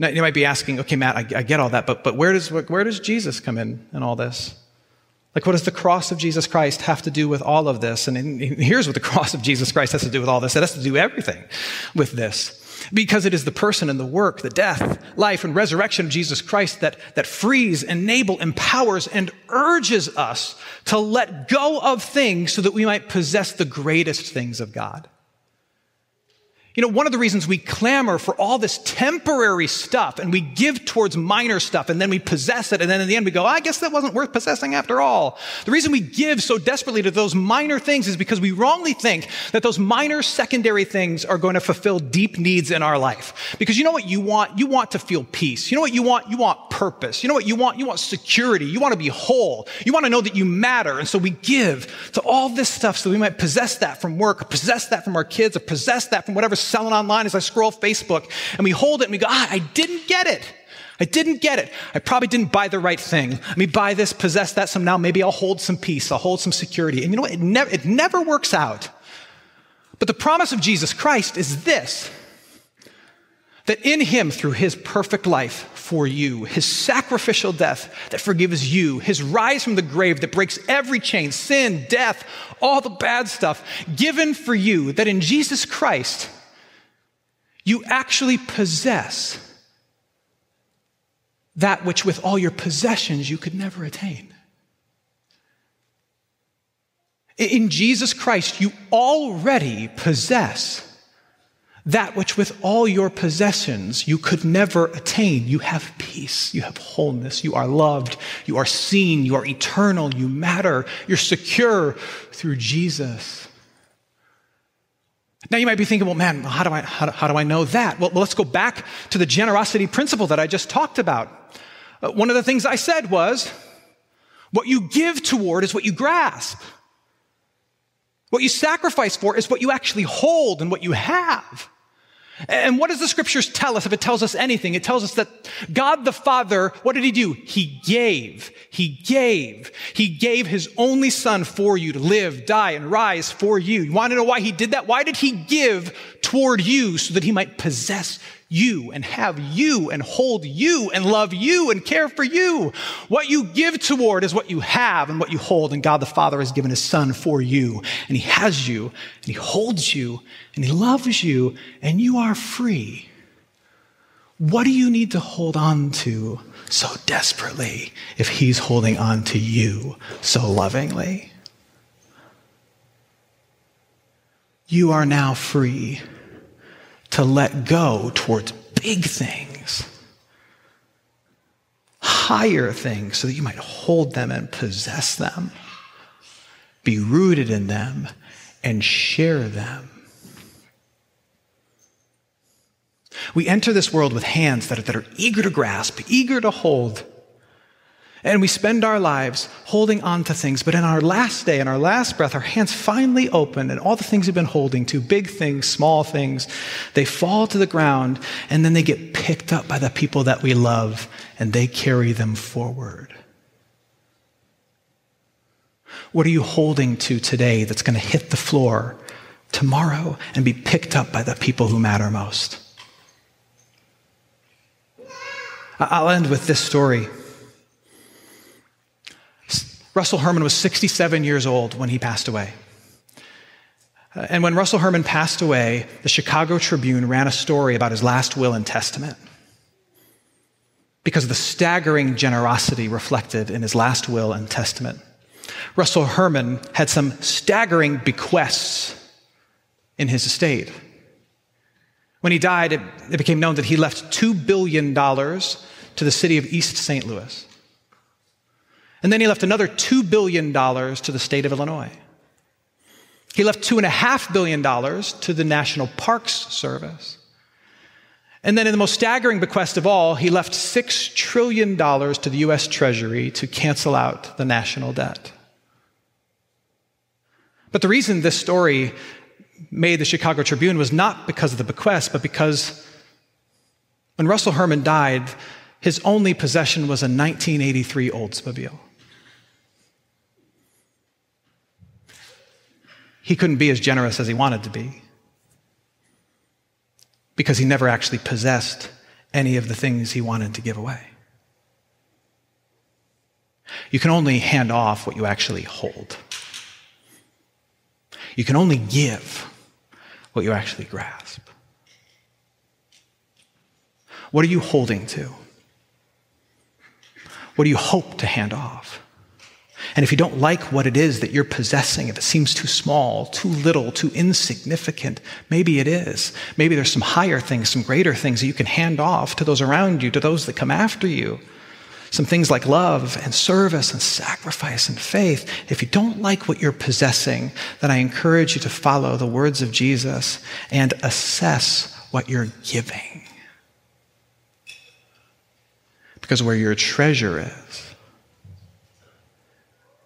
Now, 0.00 0.08
you 0.08 0.22
might 0.22 0.32
be 0.32 0.46
asking, 0.46 0.80
okay, 0.80 0.96
Matt, 0.96 1.14
I, 1.14 1.26
I 1.40 1.42
get 1.42 1.60
all 1.60 1.68
that, 1.68 1.86
but, 1.86 2.02
but 2.02 2.16
where, 2.16 2.32
does, 2.32 2.50
where 2.50 2.84
does 2.84 3.00
Jesus 3.00 3.38
come 3.38 3.58
in 3.58 3.86
in 3.92 4.02
all 4.02 4.16
this? 4.16 4.54
Like, 5.34 5.44
what 5.44 5.52
does 5.52 5.64
the 5.64 5.70
cross 5.70 6.10
of 6.10 6.16
Jesus 6.16 6.46
Christ 6.46 6.80
have 6.82 7.02
to 7.02 7.10
do 7.10 7.28
with 7.28 7.42
all 7.42 7.68
of 7.68 7.82
this? 7.82 8.08
And 8.08 8.40
here's 8.40 8.88
what 8.88 8.94
the 8.94 9.00
cross 9.10 9.34
of 9.34 9.42
Jesus 9.42 9.70
Christ 9.70 9.92
has 9.92 10.00
to 10.00 10.10
do 10.10 10.18
with 10.18 10.28
all 10.28 10.40
this 10.40 10.56
it 10.56 10.60
has 10.60 10.72
to 10.72 10.82
do 10.82 10.96
everything 10.96 11.44
with 11.94 12.12
this. 12.12 12.56
Because 12.94 13.26
it 13.26 13.34
is 13.34 13.44
the 13.44 13.52
person 13.52 13.90
and 13.90 14.00
the 14.00 14.06
work, 14.06 14.40
the 14.40 14.48
death, 14.48 15.04
life, 15.18 15.44
and 15.44 15.54
resurrection 15.54 16.06
of 16.06 16.12
Jesus 16.12 16.40
Christ 16.40 16.80
that, 16.80 16.96
that 17.14 17.26
frees, 17.26 17.82
enables, 17.82 18.40
empowers, 18.40 19.06
and 19.06 19.30
urges 19.50 20.16
us 20.16 20.58
to 20.86 20.98
let 20.98 21.46
go 21.48 21.78
of 21.78 22.02
things 22.02 22.54
so 22.54 22.62
that 22.62 22.72
we 22.72 22.86
might 22.86 23.10
possess 23.10 23.52
the 23.52 23.66
greatest 23.66 24.32
things 24.32 24.62
of 24.62 24.72
God. 24.72 25.10
You 26.80 26.86
know, 26.86 26.92
one 26.94 27.04
of 27.04 27.12
the 27.12 27.18
reasons 27.18 27.46
we 27.46 27.58
clamor 27.58 28.16
for 28.16 28.34
all 28.36 28.56
this 28.56 28.78
temporary 28.84 29.66
stuff 29.66 30.18
and 30.18 30.32
we 30.32 30.40
give 30.40 30.86
towards 30.86 31.14
minor 31.14 31.60
stuff 31.60 31.90
and 31.90 32.00
then 32.00 32.08
we 32.08 32.18
possess 32.18 32.72
it 32.72 32.80
and 32.80 32.90
then 32.90 33.02
in 33.02 33.06
the 33.06 33.16
end 33.16 33.26
we 33.26 33.32
go, 33.32 33.44
I 33.44 33.60
guess 33.60 33.80
that 33.80 33.92
wasn't 33.92 34.14
worth 34.14 34.32
possessing 34.32 34.74
after 34.74 34.98
all. 34.98 35.38
The 35.66 35.72
reason 35.72 35.92
we 35.92 36.00
give 36.00 36.42
so 36.42 36.56
desperately 36.56 37.02
to 37.02 37.10
those 37.10 37.34
minor 37.34 37.78
things 37.78 38.08
is 38.08 38.16
because 38.16 38.40
we 38.40 38.52
wrongly 38.52 38.94
think 38.94 39.28
that 39.52 39.62
those 39.62 39.78
minor 39.78 40.22
secondary 40.22 40.86
things 40.86 41.26
are 41.26 41.36
going 41.36 41.52
to 41.52 41.60
fulfill 41.60 41.98
deep 41.98 42.38
needs 42.38 42.70
in 42.70 42.82
our 42.82 42.96
life. 42.96 43.54
Because 43.58 43.76
you 43.76 43.84
know 43.84 43.92
what 43.92 44.06
you 44.06 44.22
want? 44.22 44.58
You 44.58 44.66
want 44.66 44.92
to 44.92 44.98
feel 44.98 45.24
peace. 45.32 45.70
You 45.70 45.74
know 45.74 45.82
what 45.82 45.92
you 45.92 46.02
want? 46.02 46.30
You 46.30 46.38
want 46.38 46.70
purpose. 46.70 47.22
You 47.22 47.28
know 47.28 47.34
what 47.34 47.46
you 47.46 47.56
want? 47.56 47.78
You 47.78 47.84
want 47.84 48.00
security. 48.00 48.64
You 48.64 48.80
want 48.80 48.92
to 48.92 48.98
be 48.98 49.08
whole. 49.08 49.68
You 49.84 49.92
want 49.92 50.06
to 50.06 50.10
know 50.10 50.22
that 50.22 50.34
you 50.34 50.46
matter. 50.46 50.98
And 50.98 51.06
so 51.06 51.18
we 51.18 51.28
give 51.28 52.10
to 52.12 52.22
all 52.22 52.48
this 52.48 52.70
stuff 52.70 52.96
so 52.96 53.10
we 53.10 53.18
might 53.18 53.36
possess 53.36 53.76
that 53.76 54.00
from 54.00 54.16
work 54.16 54.48
possess 54.48 54.88
that 54.88 55.04
from 55.04 55.14
our 55.14 55.24
kids 55.24 55.56
or 55.56 55.60
possess 55.60 56.08
that 56.08 56.24
from 56.24 56.34
whatever 56.34 56.56
selling 56.70 56.92
online 56.92 57.26
as 57.26 57.34
I 57.34 57.40
scroll 57.40 57.72
Facebook 57.72 58.30
and 58.56 58.64
we 58.64 58.70
hold 58.70 59.02
it 59.02 59.04
and 59.04 59.12
we 59.12 59.18
go, 59.18 59.26
ah, 59.28 59.48
I 59.50 59.58
didn't 59.58 60.06
get 60.06 60.26
it. 60.26 60.54
I 61.00 61.06
didn't 61.06 61.40
get 61.40 61.58
it. 61.58 61.72
I 61.94 61.98
probably 61.98 62.28
didn't 62.28 62.52
buy 62.52 62.68
the 62.68 62.78
right 62.78 63.00
thing. 63.00 63.30
Let 63.30 63.56
me 63.56 63.66
buy 63.66 63.94
this, 63.94 64.12
possess 64.12 64.52
that 64.52 64.68
some 64.68 64.84
now. 64.84 64.98
Maybe 64.98 65.22
I'll 65.22 65.30
hold 65.30 65.60
some 65.60 65.78
peace. 65.78 66.12
I'll 66.12 66.18
hold 66.18 66.40
some 66.40 66.52
security. 66.52 67.02
And 67.02 67.10
you 67.10 67.16
know 67.16 67.22
what? 67.22 67.32
It 67.32 67.40
never, 67.40 67.70
it 67.70 67.86
never 67.86 68.20
works 68.20 68.52
out. 68.52 68.90
But 69.98 70.08
the 70.08 70.14
promise 70.14 70.52
of 70.52 70.60
Jesus 70.60 70.92
Christ 70.92 71.36
is 71.36 71.64
this 71.64 72.10
that 73.66 73.86
in 73.86 74.00
him, 74.00 74.32
through 74.32 74.50
his 74.52 74.74
perfect 74.74 75.28
life 75.28 75.68
for 75.74 76.04
you, 76.04 76.44
his 76.44 76.64
sacrificial 76.64 77.52
death 77.52 77.94
that 78.10 78.20
forgives 78.20 78.74
you, 78.74 78.98
his 78.98 79.22
rise 79.22 79.62
from 79.62 79.76
the 79.76 79.82
grave 79.82 80.20
that 80.22 80.32
breaks 80.32 80.58
every 80.66 80.98
chain, 80.98 81.30
sin, 81.30 81.86
death, 81.88 82.26
all 82.60 82.80
the 82.80 82.90
bad 82.90 83.28
stuff, 83.28 83.62
given 83.94 84.34
for 84.34 84.56
you, 84.56 84.92
that 84.94 85.06
in 85.06 85.20
Jesus 85.20 85.64
Christ, 85.64 86.28
you 87.70 87.84
actually 87.86 88.36
possess 88.36 89.38
that 91.56 91.84
which 91.84 92.04
with 92.04 92.22
all 92.24 92.38
your 92.38 92.50
possessions 92.50 93.30
you 93.30 93.38
could 93.38 93.54
never 93.54 93.84
attain. 93.84 94.34
In 97.38 97.70
Jesus 97.70 98.12
Christ, 98.12 98.60
you 98.60 98.72
already 98.92 99.88
possess 99.96 100.86
that 101.86 102.14
which 102.14 102.36
with 102.36 102.58
all 102.62 102.86
your 102.86 103.08
possessions 103.08 104.06
you 104.06 104.18
could 104.18 104.44
never 104.44 104.86
attain. 104.86 105.46
You 105.46 105.60
have 105.60 105.92
peace, 105.96 106.52
you 106.52 106.62
have 106.62 106.76
wholeness, 106.76 107.42
you 107.42 107.54
are 107.54 107.66
loved, 107.66 108.16
you 108.46 108.58
are 108.58 108.66
seen, 108.66 109.24
you 109.24 109.34
are 109.36 109.46
eternal, 109.46 110.12
you 110.12 110.28
matter, 110.28 110.84
you're 111.06 111.16
secure 111.16 111.92
through 112.32 112.56
Jesus. 112.56 113.48
Now 115.50 115.58
you 115.58 115.66
might 115.66 115.78
be 115.78 115.84
thinking, 115.84 116.06
well, 116.06 116.14
man, 116.14 116.44
how 116.44 116.62
do 116.62 116.70
I, 116.70 116.80
how 116.82 117.06
do, 117.06 117.12
how 117.12 117.26
do 117.26 117.36
I 117.36 117.42
know 117.42 117.64
that? 117.64 117.98
Well, 117.98 118.10
let's 118.14 118.34
go 118.34 118.44
back 118.44 118.84
to 119.10 119.18
the 119.18 119.26
generosity 119.26 119.86
principle 119.86 120.28
that 120.28 120.38
I 120.38 120.46
just 120.46 120.70
talked 120.70 120.98
about. 120.98 121.28
Uh, 122.02 122.12
one 122.12 122.30
of 122.30 122.36
the 122.36 122.42
things 122.42 122.64
I 122.64 122.76
said 122.76 123.10
was, 123.10 123.52
what 124.52 124.66
you 124.66 124.88
give 124.88 125.22
toward 125.22 125.64
is 125.64 125.74
what 125.74 125.84
you 125.84 125.92
grasp. 125.92 126.60
What 128.30 128.42
you 128.42 128.48
sacrifice 128.48 129.16
for 129.16 129.36
is 129.36 129.50
what 129.50 129.60
you 129.60 129.72
actually 129.72 130.04
hold 130.04 130.62
and 130.62 130.70
what 130.70 130.84
you 130.84 130.92
have. 130.92 131.68
And 132.48 132.78
what 132.78 132.90
does 132.90 133.00
the 133.00 133.08
scriptures 133.08 133.48
tell 133.48 133.76
us 133.76 133.86
if 133.86 133.92
it 133.92 134.00
tells 134.00 134.22
us 134.22 134.34
anything? 134.34 134.74
It 134.74 134.84
tells 134.84 135.04
us 135.04 135.14
that 135.14 135.28
God 135.72 136.04
the 136.04 136.12
Father, 136.12 136.72
what 136.82 136.94
did 136.94 137.04
he 137.04 137.12
do? 137.12 137.32
He 137.32 137.80
gave. 137.84 138.50
He 138.70 138.88
gave. 138.88 139.72
He 139.94 140.08
gave 140.08 140.46
his 140.46 140.68
only 140.76 141.10
son 141.10 141.44
for 141.44 141.76
you 141.76 141.92
to 141.92 141.98
live, 141.98 142.46
die, 142.46 142.72
and 142.72 142.90
rise 142.90 143.30
for 143.30 143.58
you. 143.58 143.82
You 143.82 143.92
want 143.92 144.12
to 144.12 144.16
know 144.16 144.24
why 144.24 144.40
he 144.40 144.52
did 144.52 144.72
that? 144.72 144.86
Why 144.86 145.02
did 145.02 145.16
he 145.16 145.32
give 145.32 145.96
toward 146.22 146.60
you 146.60 146.98
so 146.98 147.14
that 147.14 147.24
he 147.24 147.32
might 147.32 147.58
possess 147.58 148.18
you 148.52 148.90
and 148.90 149.04
have 149.04 149.38
you 149.38 149.90
and 149.90 150.02
hold 150.02 150.44
you 150.44 150.90
and 150.92 151.06
love 151.06 151.32
you 151.32 151.70
and 151.70 151.84
care 151.84 152.08
for 152.08 152.24
you. 152.24 152.72
What 153.08 153.28
you 153.30 153.44
give 153.44 153.78
toward 153.78 154.24
is 154.24 154.34
what 154.34 154.50
you 154.50 154.58
have 154.58 155.08
and 155.08 155.20
what 155.20 155.30
you 155.30 155.38
hold. 155.38 155.72
And 155.72 155.84
God 155.84 155.98
the 155.98 156.06
Father 156.06 156.40
has 156.40 156.50
given 156.50 156.70
his 156.70 156.82
son 156.82 157.12
for 157.12 157.40
you 157.40 157.80
and 158.08 158.16
he 158.16 158.24
has 158.24 158.68
you 158.68 158.86
and 158.86 159.26
he 159.26 159.32
holds 159.34 159.94
you 159.94 160.20
and 160.56 160.64
he 160.64 160.72
loves 160.72 161.22
you 161.22 161.56
and 161.80 162.00
you 162.00 162.18
are 162.18 162.34
free. 162.34 163.08
What 164.38 164.64
do 164.64 164.72
you 164.72 164.90
need 164.90 165.12
to 165.12 165.20
hold 165.20 165.56
on 165.56 165.92
to 165.92 166.40
so 166.68 166.88
desperately 167.06 167.92
if 168.18 168.28
he's 168.28 168.58
holding 168.58 168.98
on 168.98 169.22
to 169.24 169.38
you 169.38 169.96
so 170.22 170.50
lovingly? 170.50 171.32
You 174.66 174.90
are 174.90 175.06
now 175.06 175.34
free 175.34 176.00
to 177.10 177.24
let 177.24 177.64
go 177.64 178.12
towards 178.14 178.52
big 178.52 179.04
things, 179.04 179.84
higher 182.00 182.72
things, 182.72 183.18
so 183.18 183.26
that 183.26 183.34
you 183.34 183.42
might 183.42 183.56
hold 183.56 184.14
them 184.14 184.30
and 184.30 184.50
possess 184.50 185.16
them, 185.16 185.50
be 186.84 186.98
rooted 186.98 187.50
in 187.50 187.66
them, 187.66 188.08
and 188.62 188.84
share 188.84 189.48
them. 189.48 189.90
We 193.34 193.48
enter 193.48 193.72
this 193.72 193.92
world 193.92 194.12
with 194.12 194.22
hands 194.22 194.68
that 194.68 194.78
are, 194.78 194.82
that 194.82 194.96
are 194.96 195.04
eager 195.16 195.42
to 195.42 195.50
grasp, 195.50 196.00
eager 196.08 196.40
to 196.40 196.50
hold, 196.50 197.04
and 198.22 198.40
we 198.40 198.48
spend 198.48 198.84
our 198.84 199.00
lives 199.00 199.48
holding 199.64 200.02
on 200.02 200.24
to 200.24 200.34
things, 200.34 200.62
but 200.62 200.74
in 200.74 200.84
our 200.84 201.00
last 201.00 201.46
day, 201.46 201.60
in 201.60 201.68
our 201.68 201.78
last 201.78 202.16
breath, 202.16 202.34
our 202.34 202.40
hands 202.40 202.72
finally 202.72 203.28
open, 203.30 203.70
and 203.70 203.80
all 203.80 203.96
the 203.96 204.04
things 204.04 204.26
we've 204.26 204.34
been 204.34 204.44
holding 204.44 204.84
to, 204.86 205.00
big 205.00 205.28
things, 205.28 205.66
small 205.66 206.04
things, 206.04 206.46
they 206.94 207.04
fall 207.04 207.46
to 207.46 207.58
the 207.58 207.66
ground, 207.66 208.20
and 208.50 208.64
then 208.64 208.74
they 208.74 208.82
get 208.82 209.14
picked 209.14 209.52
up 209.52 209.66
by 209.66 209.78
the 209.78 209.90
people 209.90 210.24
that 210.24 210.42
we 210.42 210.54
love, 210.54 211.08
and 211.38 211.52
they 211.52 211.66
carry 211.66 212.12
them 212.12 212.34
forward. 212.34 213.14
What 216.12 216.26
are 216.26 216.30
you 216.30 216.42
holding 216.42 216.96
to 216.98 217.20
today 217.20 217.64
that's 217.64 217.82
going 217.82 217.98
to 217.98 218.04
hit 218.04 218.30
the 218.30 218.36
floor 218.36 218.96
tomorrow 219.52 220.18
and 220.34 220.44
be 220.44 220.52
picked 220.52 220.94
up 220.94 221.12
by 221.12 221.22
the 221.22 221.34
people 221.34 221.68
who 221.68 221.78
matter 221.78 222.10
most? 222.10 222.58
I'll 225.78 226.10
end 226.10 226.28
with 226.28 226.46
this 226.46 226.60
story. 226.60 227.06
Russell 230.00 230.20
Herman 230.20 230.42
was 230.42 230.54
67 230.54 231.24
years 231.24 231.44
old 231.44 231.78
when 231.78 231.90
he 231.90 231.98
passed 231.98 232.26
away. 232.26 232.54
Uh, 234.16 234.26
and 234.30 234.42
when 234.42 234.54
Russell 234.54 234.78
Herman 234.78 235.04
passed 235.04 235.42
away, 235.42 235.86
the 236.02 236.08
Chicago 236.08 236.58
Tribune 236.58 237.06
ran 237.06 237.26
a 237.26 237.30
story 237.30 237.74
about 237.74 237.90
his 237.90 238.02
last 238.02 238.34
will 238.34 238.54
and 238.54 238.66
testament 238.66 239.18
because 241.04 241.24
of 241.24 241.28
the 241.28 241.34
staggering 241.34 242.16
generosity 242.16 242.88
reflected 242.88 243.50
in 243.50 243.60
his 243.60 243.74
last 243.74 244.08
will 244.08 244.32
and 244.32 244.48
testament. 244.48 244.98
Russell 245.76 246.06
Herman 246.06 246.60
had 246.72 246.88
some 246.88 247.10
staggering 247.20 247.98
bequests 247.98 248.94
in 249.98 250.08
his 250.08 250.24
estate. 250.24 250.72
When 252.22 252.32
he 252.32 252.38
died, 252.38 252.72
it, 252.72 252.80
it 253.12 253.18
became 253.18 253.38
known 253.38 253.56
that 253.56 253.66
he 253.66 253.76
left 253.76 254.18
$2 254.18 254.46
billion 254.46 254.94
to 254.94 256.04
the 256.06 256.10
city 256.10 256.38
of 256.38 256.46
East 256.46 256.78
St. 256.78 257.06
Louis. 257.06 257.46
And 259.02 259.12
then 259.12 259.20
he 259.20 259.26
left 259.26 259.42
another 259.42 259.66
$2 259.66 260.08
billion 260.08 260.52
to 260.52 261.12
the 261.12 261.18
state 261.18 261.46
of 261.46 261.52
Illinois. 261.52 261.90
He 263.34 263.44
left 263.44 263.60
$2.5 263.60 264.32
billion 264.32 264.62
to 264.62 265.32
the 265.32 265.44
National 265.44 265.86
Parks 265.96 266.32
Service. 266.32 267.18
And 268.42 268.56
then, 268.56 268.66
in 268.66 268.72
the 268.72 268.78
most 268.78 268.94
staggering 268.94 269.38
bequest 269.38 269.76
of 269.76 269.86
all, 269.86 270.14
he 270.14 270.30
left 270.30 270.52
$6 270.52 271.14
trillion 271.14 271.76
to 271.76 272.30
the 272.30 272.38
U.S. 272.38 272.66
Treasury 272.66 273.30
to 273.32 273.46
cancel 273.46 273.94
out 273.94 274.38
the 274.38 274.46
national 274.46 274.94
debt. 274.94 275.32
But 277.70 277.82
the 277.82 277.88
reason 277.88 278.22
this 278.22 278.38
story 278.38 278.92
made 279.70 280.00
the 280.00 280.06
Chicago 280.06 280.42
Tribune 280.42 280.78
was 280.78 280.90
not 280.90 281.26
because 281.26 281.52
of 281.52 281.58
the 281.58 281.64
bequest, 281.64 282.12
but 282.12 282.22
because 282.22 282.86
when 284.16 284.26
Russell 284.26 284.52
Herman 284.52 284.82
died, 284.82 285.30
his 285.80 286.00
only 286.04 286.32
possession 286.34 286.88
was 286.88 287.02
a 287.02 287.06
1983 287.06 288.10
Oldsmobile. 288.10 288.78
He 293.30 293.36
couldn't 293.36 293.58
be 293.58 293.70
as 293.70 293.78
generous 293.78 294.18
as 294.18 294.26
he 294.26 294.34
wanted 294.34 294.64
to 294.64 294.70
be 294.70 295.02
because 297.36 297.58
he 297.58 297.64
never 297.64 297.86
actually 297.86 298.18
possessed 298.18 298.90
any 299.32 299.56
of 299.56 299.68
the 299.68 299.74
things 299.76 300.10
he 300.10 300.20
wanted 300.20 300.52
to 300.52 300.60
give 300.60 300.76
away. 300.76 301.00
You 303.92 304.00
can 304.00 304.10
only 304.10 304.40
hand 304.40 304.72
off 304.72 305.06
what 305.06 305.14
you 305.14 305.26
actually 305.26 305.62
hold. 305.62 306.16
You 308.34 308.42
can 308.42 308.56
only 308.56 308.78
give 308.78 309.48
what 310.32 310.44
you 310.44 310.50
actually 310.50 310.86
grasp. 310.86 311.42
What 314.32 314.44
are 314.44 314.48
you 314.48 314.58
holding 314.58 315.06
to? 315.06 315.28
What 317.54 317.62
do 317.62 317.70
you 317.70 317.76
hope 317.76 318.18
to 318.18 318.26
hand 318.26 318.52
off? 318.52 319.00
And 319.96 320.04
if 320.04 320.12
you 320.12 320.18
don't 320.18 320.38
like 320.38 320.72
what 320.72 320.86
it 320.86 320.96
is 320.96 321.20
that 321.20 321.32
you're 321.32 321.44
possessing, 321.44 322.08
if 322.08 322.18
it 322.18 322.22
seems 322.22 322.54
too 322.54 322.68
small, 322.68 323.26
too 323.26 323.48
little, 323.48 323.90
too 323.92 324.10
insignificant, 324.14 325.20
maybe 325.48 325.80
it 325.80 325.88
is. 325.88 326.32
Maybe 326.56 326.74
there's 326.74 326.92
some 326.92 327.02
higher 327.02 327.40
things, 327.40 327.68
some 327.68 327.82
greater 327.82 328.14
things 328.14 328.40
that 328.40 328.46
you 328.46 328.54
can 328.54 328.66
hand 328.66 329.00
off 329.00 329.36
to 329.36 329.44
those 329.44 329.60
around 329.60 330.02
you, 330.02 330.10
to 330.10 330.20
those 330.20 330.46
that 330.46 330.56
come 330.56 330.70
after 330.70 331.06
you. 331.06 331.40
Some 332.10 332.24
things 332.24 332.50
like 332.50 332.66
love 332.66 333.16
and 333.22 333.32
service 333.32 333.92
and 333.92 334.02
sacrifice 334.02 334.88
and 334.88 334.98
faith. 334.98 335.48
If 335.70 335.80
you 335.80 335.88
don't 335.88 336.20
like 336.20 336.48
what 336.48 336.60
you're 336.60 336.72
possessing, 336.72 337.52
then 337.80 337.90
I 337.90 337.96
encourage 337.96 338.56
you 338.56 338.60
to 338.62 338.68
follow 338.68 339.16
the 339.16 339.26
words 339.26 339.62
of 339.62 339.70
Jesus 339.70 340.42
and 340.72 340.92
assess 341.04 341.94
what 342.10 342.28
you're 342.28 342.48
giving. 342.64 343.22
Because 346.20 346.42
where 346.42 346.56
your 346.56 346.74
treasure 346.74 347.38
is, 347.38 347.89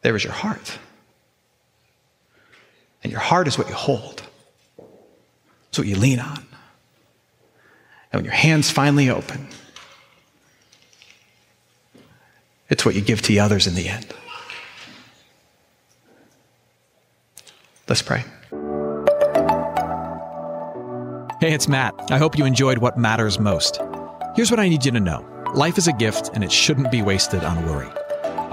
there 0.05 0.14
is 0.14 0.23
your 0.23 0.35
heart. 0.35 0.79
And 3.03 3.11
your 3.11 3.21
heart 3.21 3.49
is 3.49 3.59
what 3.59 3.69
you 3.69 3.75
hold, 3.75 4.23
it's 5.69 5.79
what 5.79 5.88
you 5.88 5.97
lean 5.97 6.21
on. 6.21 6.47
And 8.12 8.21
when 8.21 8.25
your 8.25 8.35
hands 8.35 8.71
finally 8.71 9.11
open, 9.11 9.49
it's 12.69 12.85
what 12.85 12.95
you 12.95 13.01
give 13.01 13.23
to 13.23 13.29
the 13.29 13.40
others 13.40 13.67
in 13.67 13.75
the 13.75 13.88
end. 13.88 14.07
Let's 17.88 18.03
pray. 18.03 18.25
Hey, 21.40 21.53
it's 21.53 21.67
Matt. 21.67 21.95
I 22.11 22.19
hope 22.19 22.38
you 22.38 22.45
enjoyed 22.45 22.79
what 22.79 22.97
matters 22.97 23.40
most. 23.40 23.81
Here's 24.37 24.51
what 24.51 24.61
I 24.61 24.69
need 24.69 24.85
you 24.85 24.93
to 24.93 25.01
know 25.01 25.27
life 25.55 25.79
is 25.79 25.88
a 25.88 25.93
gift, 25.93 26.31
and 26.35 26.45
it 26.45 26.53
shouldn't 26.53 26.90
be 26.90 27.03
wasted 27.03 27.43
on 27.43 27.67
worry. 27.67 27.90